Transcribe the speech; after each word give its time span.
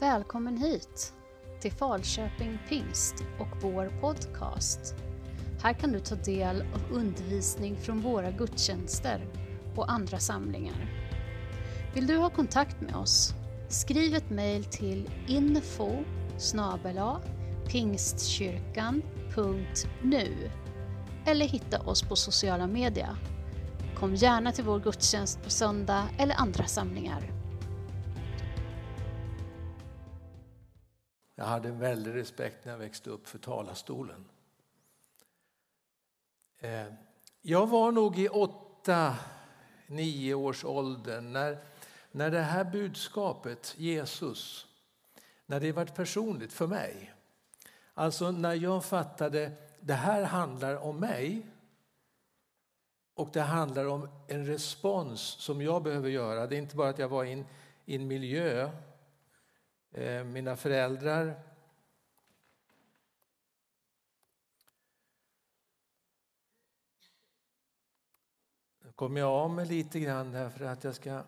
Välkommen 0.00 0.56
hit 0.56 1.12
till 1.60 1.72
Falköping 1.72 2.58
Pingst 2.68 3.14
och 3.38 3.62
vår 3.62 3.92
podcast. 4.00 4.94
Här 5.62 5.72
kan 5.72 5.92
du 5.92 6.00
ta 6.00 6.14
del 6.14 6.62
av 6.62 6.92
undervisning 6.92 7.76
från 7.76 8.00
våra 8.00 8.30
gudstjänster 8.30 9.26
och 9.76 9.92
andra 9.92 10.18
samlingar. 10.18 10.90
Vill 11.94 12.06
du 12.06 12.16
ha 12.16 12.30
kontakt 12.30 12.80
med 12.80 12.96
oss? 12.96 13.34
Skriv 13.68 14.14
ett 14.14 14.30
mejl 14.30 14.64
till 14.64 15.10
info 15.28 16.04
pingstkyrkan.nu 17.68 20.50
eller 21.26 21.46
hitta 21.46 21.80
oss 21.80 22.02
på 22.02 22.16
sociala 22.16 22.66
medier. 22.66 23.16
Kom 23.94 24.14
gärna 24.14 24.52
till 24.52 24.64
vår 24.64 24.80
gudstjänst 24.80 25.42
på 25.42 25.50
söndag 25.50 26.08
eller 26.18 26.34
andra 26.34 26.64
samlingar. 26.64 27.39
Jag 31.40 31.46
hade 31.46 31.68
en 31.68 31.78
väldig 31.78 32.14
respekt 32.14 32.64
när 32.64 32.72
jag 32.72 32.78
växte 32.78 33.10
upp 33.10 33.28
för 33.28 33.38
talarstolen. 33.38 34.24
Eh, 36.58 36.86
jag 37.42 37.66
var 37.66 37.92
nog 37.92 38.18
i 38.18 38.28
åtta, 38.28 39.16
nio 39.86 40.34
års 40.34 40.64
ålder 40.64 41.20
när, 41.20 41.58
när 42.10 42.30
det 42.30 42.40
här 42.40 42.64
budskapet, 42.64 43.74
Jesus, 43.78 44.66
när 45.46 45.60
det 45.60 45.72
var 45.72 45.84
personligt 45.84 46.52
för 46.52 46.66
mig. 46.66 47.14
Alltså 47.94 48.30
när 48.30 48.54
jag 48.54 48.84
fattade 48.84 49.52
det 49.80 49.94
här 49.94 50.22
handlar 50.22 50.76
om 50.76 50.96
mig 50.96 51.46
och 53.14 53.30
det 53.32 53.40
handlar 53.40 53.84
om 53.84 54.08
en 54.28 54.46
respons 54.46 55.20
som 55.20 55.62
jag 55.62 55.82
behöver 55.82 56.08
göra. 56.08 56.46
Det 56.46 56.56
är 56.56 56.58
inte 56.58 56.76
bara 56.76 56.88
att 56.88 56.98
jag 56.98 57.08
var 57.08 57.24
i 57.24 57.32
en, 57.32 57.46
i 57.84 57.96
en 57.96 58.06
miljö 58.06 58.70
Eh, 59.92 60.24
mina 60.24 60.56
föräldrar. 60.56 61.42
Nu 68.82 68.92
kommer 68.92 69.20
jag 69.20 69.30
av 69.30 69.50
mig 69.50 69.66
lite 69.66 70.00
grann 70.00 70.34
här 70.34 70.50
för 70.50 70.64
att 70.64 70.84
jag 70.84 70.94
ska 70.94 71.22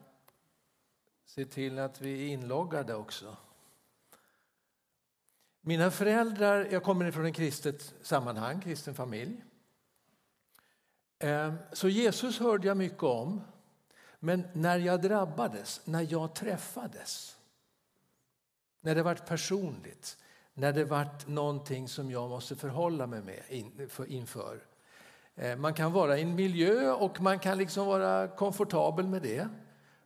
se 1.24 1.44
till 1.44 1.78
att 1.78 2.00
vi 2.00 2.22
är 2.24 2.32
inloggade 2.32 2.94
också. 2.94 3.36
Mina 5.60 5.90
föräldrar, 5.90 6.68
jag 6.70 6.82
kommer 6.82 7.10
från 7.10 7.24
en 7.24 7.32
kristet 7.32 7.94
sammanhang, 8.02 8.60
kristen 8.60 8.94
familj. 8.94 9.44
Eh, 11.18 11.54
så 11.72 11.88
Jesus 11.88 12.38
hörde 12.38 12.68
jag 12.68 12.76
mycket 12.76 13.02
om. 13.02 13.40
Men 14.18 14.48
när 14.52 14.78
jag 14.78 15.02
drabbades, 15.02 15.86
när 15.86 16.12
jag 16.12 16.34
träffades 16.34 17.38
när 18.82 18.94
det 18.94 19.02
varit 19.02 19.26
personligt, 19.26 20.18
när 20.54 20.72
det 20.72 20.84
varit 20.84 21.28
någonting 21.28 21.88
som 21.88 22.10
jag 22.10 22.30
måste 22.30 22.56
förhålla 22.56 23.06
mig 23.06 23.22
med 23.22 23.42
inför. 24.06 24.60
Eh, 25.34 25.56
man 25.56 25.74
kan 25.74 25.92
vara 25.92 26.18
i 26.18 26.22
en 26.22 26.34
miljö 26.34 26.92
och 26.92 27.20
man 27.20 27.38
kan 27.38 27.58
liksom 27.58 27.86
vara 27.86 28.28
komfortabel 28.28 29.08
med 29.08 29.22
det. 29.22 29.48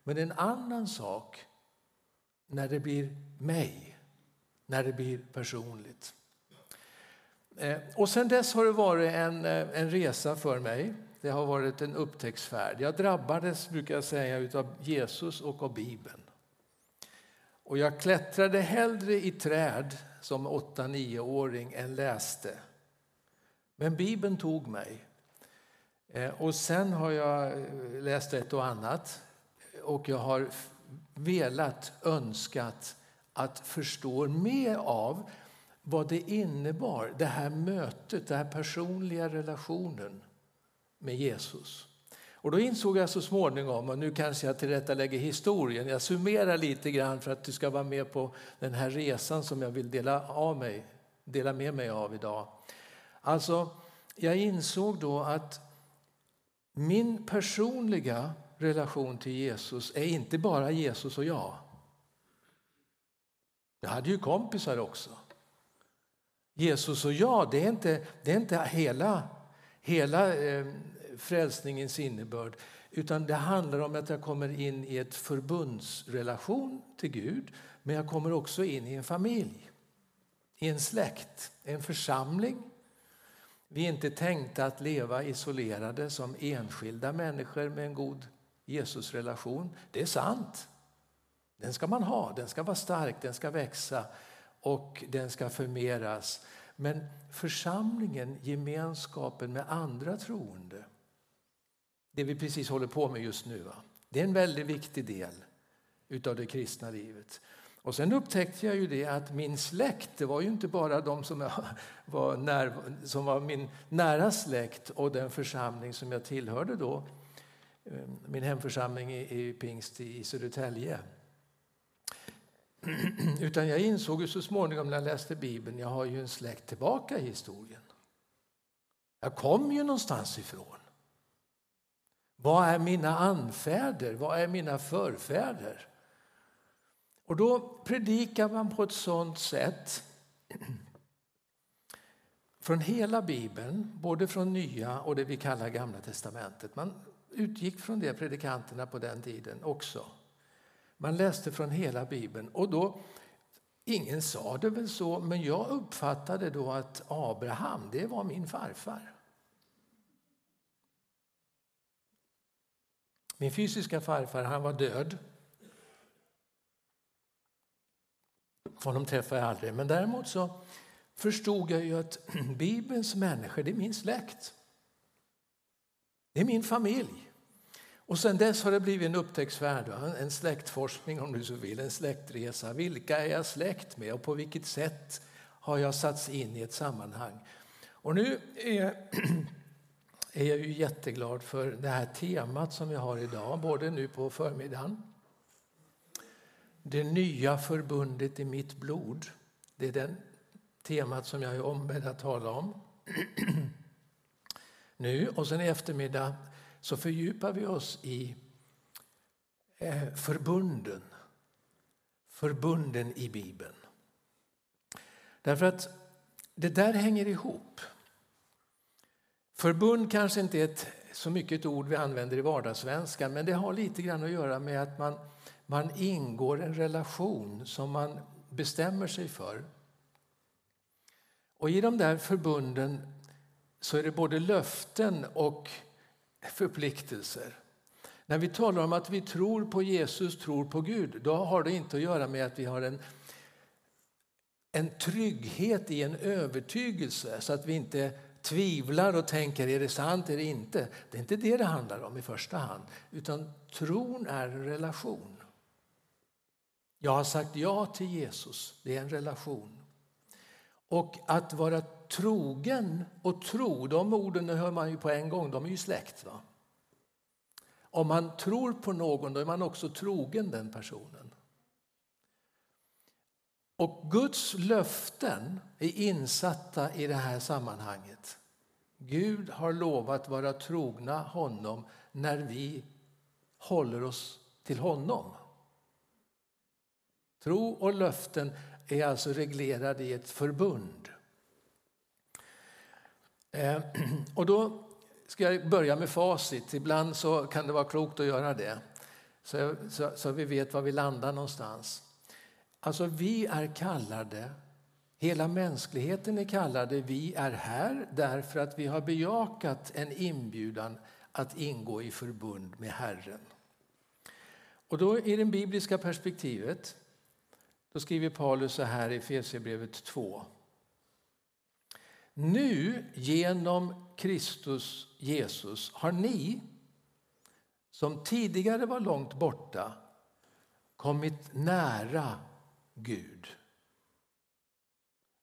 Men 0.05 0.19
en 0.19 0.33
annan 0.33 0.87
sak 0.87 1.47
när 2.47 2.69
det 2.69 2.81
blir 2.81 3.17
mig, 3.39 3.99
när 4.67 4.85
det 4.85 4.93
blir 4.93 5.19
personligt. 5.33 6.15
Eh, 7.57 7.77
och 7.97 8.09
sen 8.09 8.29
dess 8.29 8.55
har 8.55 8.65
det 8.65 8.73
varit 8.73 9.13
en, 9.13 9.45
eh, 9.45 9.81
en 9.81 9.91
resa 9.91 10.37
för 10.37 10.59
mig. 10.59 10.95
Det 11.21 11.31
har 11.31 11.47
varit 11.47 11.83
en 11.83 11.95
upptäcktsfärd. 11.95 12.81
Jag 12.81 12.97
drabbades, 12.97 13.69
brukar 13.69 13.95
jag 13.95 14.05
säga, 14.05 14.59
av 14.59 14.75
Jesus 14.81 15.41
och 15.41 15.63
av 15.63 15.75
Bibeln. 15.75 16.26
Och 17.67 17.79
jag 17.79 18.01
klättrade 18.01 18.61
hellre 18.61 19.15
i 19.15 19.33
träd 19.33 19.97
som 20.21 20.49
8-9-åring 20.49 21.73
än 21.73 21.95
läste. 21.95 22.59
Men 23.77 23.97
Bibeln 23.97 24.37
tog 24.37 24.67
mig. 24.67 25.05
Eh, 26.09 26.43
och 26.43 26.55
sen 26.55 26.93
har 26.93 27.11
jag 27.11 27.61
eh, 27.61 28.03
läst 28.03 28.35
ett 28.35 28.53
och 28.53 28.65
annat 28.65 29.23
och 29.83 30.09
jag 30.09 30.19
har 30.19 30.49
velat, 31.15 31.93
önskat 32.03 32.97
att 33.33 33.59
förstå 33.59 34.29
mer 34.29 34.77
av 34.77 35.31
vad 35.83 36.09
det 36.09 36.21
innebar, 36.21 37.15
det 37.19 37.27
här 37.27 37.51
mötet, 37.51 38.27
den 38.27 38.39
här 38.39 38.53
personliga 38.53 39.29
relationen 39.29 40.23
med 40.99 41.17
Jesus. 41.17 41.89
Och 42.47 42.53
då 42.53 42.59
insåg 42.61 42.97
jag 42.97 43.11
så 43.11 43.23
småningom, 43.23 43.91
och 43.91 43.99
nu 43.99 44.11
kanske 44.11 44.47
jag 44.47 44.59
tillrättalägger 44.59 45.19
historien, 45.19 45.89
jag 45.89 46.03
summerar 46.03 46.59
lite 46.59 46.91
grann 46.91 47.21
för 47.21 47.31
att 47.31 47.45
du 47.45 47.53
ska 47.53 47.71
vara 47.71 47.83
med 47.83 48.13
på 48.13 48.35
den 48.59 48.75
här 48.75 48.91
resan 48.91 49.45
som 49.45 49.63
jag 49.63 49.71
vill 49.71 49.91
dela, 49.91 50.29
av 50.29 50.57
mig, 50.57 50.87
dela 51.25 51.53
med 51.53 51.75
mig 51.75 51.89
av 51.91 52.15
idag. 52.15 52.49
Alltså, 53.21 53.71
jag 54.17 54.37
insåg 54.37 54.99
då 54.99 55.21
att 55.21 55.61
min 56.73 57.27
personliga 57.27 58.33
relation 58.59 59.19
till 59.19 59.33
Jesus 59.33 59.93
är 59.95 60.05
inte 60.05 60.39
bara 60.39 60.71
Jesus 60.71 61.19
och 61.19 61.25
jag. 61.25 61.55
Jag 63.81 63.89
hade 63.89 64.11
ju 64.11 64.19
kompisar 64.19 64.79
också. 64.79 65.11
Jesus 66.55 67.05
och 67.05 67.13
jag, 67.13 67.51
det 67.51 67.65
är 67.65 67.69
inte, 67.69 68.07
det 68.23 68.33
är 68.33 68.37
inte 68.37 68.59
hela, 68.59 69.29
hela 69.81 70.35
eh, 70.35 70.67
frälsningens 71.19 71.99
innebörd. 71.99 72.57
Utan 72.91 73.27
det 73.27 73.35
handlar 73.35 73.81
om 73.81 73.95
att 73.95 74.11
jag 74.11 74.23
kommer 74.23 74.61
in 74.61 74.85
i 74.85 74.97
ett 74.97 75.15
förbundsrelation 75.15 76.83
till 76.97 77.11
Gud. 77.11 77.53
Men 77.83 77.97
jag 77.97 78.07
kommer 78.07 78.33
också 78.33 78.65
in 78.65 78.87
i 78.87 78.95
en 78.95 79.05
familj, 79.05 79.71
i 80.59 80.69
en 80.69 80.81
släkt, 80.81 81.53
en 81.63 81.83
församling. 81.83 82.63
Vi 83.69 83.85
är 83.85 83.89
inte 83.89 84.11
tänkta 84.11 84.67
att 84.67 84.81
leva 84.81 85.23
isolerade 85.23 86.11
som 86.11 86.37
enskilda 86.39 87.13
människor 87.13 87.69
med 87.69 87.87
en 87.87 87.95
god 87.95 88.27
Jesusrelation. 88.65 89.71
Det 89.91 90.03
är 90.03 90.07
sant. 90.07 90.69
Den 91.57 91.73
ska 91.73 91.87
man 91.87 92.03
ha, 92.03 92.33
den 92.33 92.49
ska 92.49 92.63
vara 92.63 92.77
stark, 92.77 93.23
den 93.23 93.35
ska 93.35 93.51
växa 93.51 94.07
och 94.61 95.05
den 95.09 95.31
ska 95.31 95.51
förmeras. 95.51 96.47
Men 96.77 97.07
församlingen, 97.33 98.39
gemenskapen 98.43 99.53
med 99.53 99.65
andra 99.69 100.17
troende, 100.17 100.85
det 102.17 102.25
vi 102.25 102.35
precis 102.35 102.69
håller 102.69 102.87
på 102.87 103.09
med 103.09 103.23
just 103.23 103.47
nu. 103.47 103.59
Va? 103.59 103.75
Det 104.09 104.21
är 104.21 104.25
en 104.25 104.33
väldigt 104.33 104.67
viktig 104.67 105.05
del 105.05 105.35
utav 106.09 106.37
det 106.37 106.47
kristna 106.47 106.91
livet. 106.91 107.41
Och 107.83 107.95
sen 107.95 108.13
upptäckte 108.13 108.67
jag 108.67 108.77
ju 108.77 108.87
det 108.87 109.05
att 109.05 109.35
min 109.35 109.59
släkt, 109.59 110.11
det 110.17 110.25
var 110.25 110.41
ju 110.41 110.49
inte 110.49 110.69
bara 110.69 111.01
de 111.01 111.25
som 111.25 111.39
var, 112.07 112.37
när, 112.37 112.73
som 113.05 113.25
var 113.25 113.41
min 113.41 113.69
nära 113.89 114.31
släkt 114.31 114.91
och 114.91 115.13
den 115.13 115.31
församling 115.31 115.93
som 115.93 116.13
jag 116.13 116.25
tillhörde 116.25 116.77
då, 116.77 117.03
eh, 117.85 118.09
min 118.27 118.43
hemförsamling 118.43 119.13
i, 119.13 119.49
i 119.49 119.53
Pingst 119.53 120.01
i 120.01 120.25
Södertälje. 120.25 120.99
Utan 123.41 123.69
jag 123.69 123.81
insåg 123.81 124.21
ju 124.21 124.29
så 124.29 124.43
småningom 124.43 124.91
när 124.91 124.97
jag 124.97 125.05
läste 125.05 125.37
Bibeln, 125.37 125.79
jag 125.79 125.89
har 125.89 126.05
ju 126.05 126.21
en 126.21 126.29
släkt 126.29 126.67
tillbaka 126.67 127.19
i 127.19 127.27
historien. 127.27 127.83
Jag 129.21 129.35
kom 129.35 129.73
ju 129.73 129.83
någonstans 129.83 130.39
ifrån. 130.39 130.77
Vad 132.37 132.69
är 132.69 132.79
mina 132.79 133.19
anfäder? 133.19 134.15
Vad 134.15 134.41
är 134.41 134.49
mina 134.49 134.79
förfäder? 134.79 135.87
Och 137.27 137.37
då 137.37 137.83
predikar 137.85 138.49
man 138.49 138.77
på 138.77 138.83
ett 138.83 138.93
sådant 138.93 139.39
sätt 139.39 140.03
från 142.61 142.81
hela 142.81 143.23
Bibeln, 143.23 143.93
både 143.95 144.29
från 144.29 144.53
Nya 144.53 145.01
och 145.01 145.17
det 145.17 145.25
vi 145.25 145.37
kallar 145.37 145.69
Gamla 145.69 146.01
testamentet. 146.01 146.77
Man 146.77 146.95
utgick 147.31 147.81
från 147.81 148.01
det, 148.01 148.15
predikanterna 148.15 148.87
på 148.87 148.99
den 148.99 149.23
tiden 149.23 149.65
också. 149.65 150.05
Man 150.97 151.17
läste 151.17 151.53
från 151.53 151.71
hela 151.71 152.05
Bibeln. 152.05 152.49
Och 152.49 152.71
då, 152.71 153.01
ingen 153.85 154.23
sa 154.23 154.59
det 154.59 154.71
väl 154.71 154.89
så, 154.89 155.21
men 155.21 155.43
jag 155.43 155.69
uppfattade 155.69 156.51
då 156.51 156.73
att 156.73 157.03
Abraham, 157.09 157.89
det 157.93 158.07
var 158.07 158.25
min 158.25 158.47
farfar. 158.47 159.16
Min 163.37 163.51
fysiska 163.51 164.01
farfar 164.01 164.45
han 164.45 164.63
var 164.63 164.73
död. 164.73 165.19
Honom 168.75 169.05
träffade 169.05 169.41
jag 169.41 169.51
aldrig. 169.51 169.75
Men 169.75 169.87
däremot 169.87 170.29
så 170.29 170.61
förstod 171.15 171.71
jag 171.71 171.85
ju 171.85 171.99
att 171.99 172.19
Bibelns 172.57 173.15
människor, 173.15 173.63
det 173.63 173.71
är 173.71 173.75
min 173.75 173.95
släkt. 173.95 174.55
Det 176.33 176.41
är 176.41 176.45
min 176.45 176.63
familj. 176.63 177.31
Och 177.97 178.19
sen 178.19 178.37
dess 178.37 178.63
har 178.63 178.71
det 178.71 178.81
blivit 178.81 179.07
en 179.07 179.15
upptäcktsfärd, 179.15 179.89
en 180.19 180.31
släktforskning 180.31 181.21
om 181.21 181.33
du 181.33 181.45
så 181.45 181.55
vill, 181.55 181.81
en 181.81 181.91
släktresa. 181.91 182.73
Vilka 182.73 183.19
är 183.19 183.27
jag 183.27 183.47
släkt 183.47 183.97
med 183.97 184.15
och 184.15 184.23
på 184.23 184.35
vilket 184.35 184.67
sätt 184.67 185.23
har 185.39 185.79
jag 185.79 185.95
satts 185.95 186.29
in 186.29 186.57
i 186.57 186.63
ett 186.63 186.73
sammanhang? 186.73 187.39
Och 187.89 188.15
nu 188.15 188.41
är 188.57 189.09
är 190.37 190.45
jag 190.45 190.59
ju 190.59 190.73
jätteglad 190.73 191.43
för 191.43 191.73
det 191.73 191.89
här 191.89 192.07
temat 192.07 192.73
som 192.73 192.89
vi 192.89 192.95
har 192.95 193.19
idag, 193.19 193.61
både 193.61 193.91
nu 193.91 194.09
på 194.09 194.31
förmiddagen 194.31 195.03
det 196.89 197.05
nya 197.05 197.59
förbundet 197.59 198.41
i 198.41 198.45
mitt 198.45 198.77
blod. 198.77 199.27
Det 199.77 199.89
är 199.89 199.93
det 199.93 200.17
temat 200.83 201.27
som 201.27 201.43
jag 201.43 201.55
är 201.55 201.63
ombedd 201.63 202.07
att 202.07 202.19
tala 202.19 202.51
om. 202.51 202.81
nu 204.97 205.29
och 205.29 205.49
sen 205.49 205.61
i 205.61 205.67
eftermiddag 205.67 206.37
så 206.81 206.97
fördjupar 206.97 207.53
vi 207.53 207.67
oss 207.67 207.99
i 208.03 208.37
eh, 209.79 210.15
förbunden. 210.15 211.03
Förbunden 212.29 213.19
i 213.19 213.29
Bibeln. 213.29 213.77
Därför 215.43 215.67
att 215.67 215.89
det 216.55 216.69
där 216.69 216.93
hänger 216.93 217.27
ihop. 217.27 217.81
Förbund 219.59 220.11
kanske 220.11 220.41
inte 220.41 220.59
är 220.59 220.65
ett, 220.65 220.87
så 221.13 221.31
mycket 221.31 221.61
ett 221.61 221.67
ord 221.67 221.89
vi 221.89 221.97
använder 221.97 222.37
i 222.37 222.41
vardagssvenskan 222.41 223.33
men 223.33 223.47
det 223.47 223.53
har 223.53 223.73
lite 223.73 224.03
grann 224.03 224.25
att 224.25 224.31
göra 224.31 224.59
med 224.59 224.83
att 224.83 224.99
man, 224.99 225.19
man 225.67 225.91
ingår 225.97 226.63
en 226.63 226.75
relation 226.75 227.67
som 227.67 227.91
man 227.91 228.21
bestämmer 228.51 229.07
sig 229.07 229.29
för. 229.29 229.65
Och 231.59 231.71
i 231.71 231.81
de 231.81 231.99
där 231.99 232.17
förbunden 232.17 233.01
så 233.81 233.97
är 233.97 234.03
det 234.03 234.11
både 234.11 234.39
löften 234.39 235.27
och 235.35 235.71
förpliktelser. 236.43 237.59
När 238.27 238.39
vi 238.39 238.49
talar 238.49 238.83
om 238.85 238.93
att 238.93 239.11
vi 239.11 239.21
tror 239.21 239.65
på 239.65 239.83
Jesus, 239.83 240.39
tror 240.39 240.65
på 240.65 240.81
Gud, 240.81 241.21
då 241.23 241.35
har 241.35 241.63
det 241.63 241.73
inte 241.73 241.97
att 241.97 242.03
göra 242.03 242.29
med 242.29 242.47
att 242.47 242.59
vi 242.59 242.65
har 242.65 242.83
en, 242.83 242.99
en 244.73 244.99
trygghet 244.99 245.91
i 245.91 246.03
en 246.03 246.17
övertygelse 246.17 247.41
så 247.41 247.53
att 247.53 247.67
vi 247.67 247.73
inte 247.73 248.13
tvivlar 248.49 249.17
och 249.17 249.29
tänker 249.29 249.69
är 249.69 249.81
det 249.81 249.89
sant, 249.89 250.31
eller 250.31 250.43
inte. 250.43 250.89
Det 251.11 251.19
är 251.19 251.21
inte 251.21 251.37
det 251.37 251.57
det 251.57 251.65
handlar 251.65 252.01
om 252.01 252.19
i 252.19 252.23
första 252.23 252.59
hand, 252.59 252.83
utan 253.11 253.53
tron 253.73 254.27
är 254.27 254.49
en 254.49 254.65
relation. 254.65 255.37
Jag 256.99 257.13
har 257.13 257.25
sagt 257.25 257.57
ja 257.57 257.87
till 257.87 258.11
Jesus, 258.11 258.81
det 258.83 258.97
är 258.97 259.01
en 259.01 259.09
relation. 259.09 259.79
Och 260.89 261.17
att 261.27 261.53
vara 261.53 261.81
trogen 262.11 263.05
och 263.23 263.43
tro, 263.43 263.87
de 263.87 264.15
orden 264.15 264.49
hör 264.49 264.71
man 264.71 264.91
ju 264.91 264.97
på 264.97 265.11
en 265.11 265.29
gång, 265.29 265.51
de 265.51 265.65
är 265.65 265.69
ju 265.69 265.77
släkt. 265.77 266.25
Va? 266.25 266.41
Om 267.83 268.07
man 268.07 268.37
tror 268.37 268.73
på 268.73 268.93
någon 268.93 269.33
då 269.33 269.41
är 269.41 269.45
man 269.45 269.63
också 269.63 269.89
trogen 269.89 270.51
den 270.51 270.73
personen. 270.73 271.26
Och 273.77 274.11
Guds 274.11 274.55
löften 274.55 275.61
är 275.79 275.89
insatta 275.89 276.95
i 276.95 277.07
det 277.07 277.15
här 277.15 277.39
sammanhanget. 277.39 278.39
Gud 278.99 279.51
har 279.51 279.73
lovat 279.73 280.29
vara 280.29 280.53
trogna 280.53 281.19
honom 281.19 281.85
när 282.13 282.39
vi 282.39 282.85
håller 283.59 284.05
oss 284.05 284.41
till 284.63 284.79
honom. 284.79 285.33
Tro 287.43 287.69
och 287.69 287.95
löften 287.95 288.53
är 288.89 289.07
alltså 289.07 289.33
reglerade 289.33 290.05
i 290.05 290.13
ett 290.13 290.31
förbund. 290.31 291.09
Eh, 293.53 293.83
och 294.35 294.47
då 294.47 294.85
ska 295.27 295.53
jag 295.53 295.69
börja 295.69 295.97
med 295.97 296.09
facit. 296.09 296.75
Ibland 296.75 297.17
så 297.17 297.47
kan 297.47 297.67
det 297.67 297.73
vara 297.73 297.85
klokt 297.85 298.21
att 298.21 298.27
göra 298.27 298.55
det. 298.55 298.79
Så, 299.43 299.75
så, 299.91 300.13
så 300.17 300.33
vi 300.33 300.45
vet 300.45 300.75
var 300.75 300.83
vi 300.83 300.93
landar 300.93 301.33
någonstans. 301.33 302.06
Alltså 302.87 303.07
vi 303.07 303.47
är 303.47 303.75
kallade, 303.75 304.51
hela 305.19 305.49
mänskligheten 305.49 306.39
är 306.39 306.49
kallade, 306.49 307.01
vi 307.01 307.35
är 307.35 307.51
här 307.51 308.09
därför 308.13 308.61
att 308.61 308.79
vi 308.79 308.87
har 308.87 309.01
bejakat 309.01 309.93
en 309.95 310.13
inbjudan 310.13 310.99
att 311.33 311.57
ingå 311.57 312.03
i 312.03 312.11
förbund 312.11 312.81
med 312.81 312.91
Herren. 312.91 313.41
Och 314.89 314.99
då 314.99 315.19
i 315.19 315.37
det 315.37 315.45
bibliska 315.45 315.99
perspektivet, 315.99 316.97
då 317.93 318.01
skriver 318.01 318.31
Paulus 318.31 318.73
så 318.73 318.83
här 318.83 319.11
i 319.11 319.17
Efesierbrevet 319.17 320.05
2. 320.05 320.45
Nu 322.35 323.05
genom 323.15 324.07
Kristus 324.17 325.09
Jesus 325.19 325.91
har 325.95 326.13
ni 326.13 326.61
som 327.91 328.25
tidigare 328.25 328.87
var 328.87 329.01
långt 329.01 329.35
borta 329.35 329.93
kommit 330.97 331.55
nära 331.55 332.41
Gud 332.99 333.47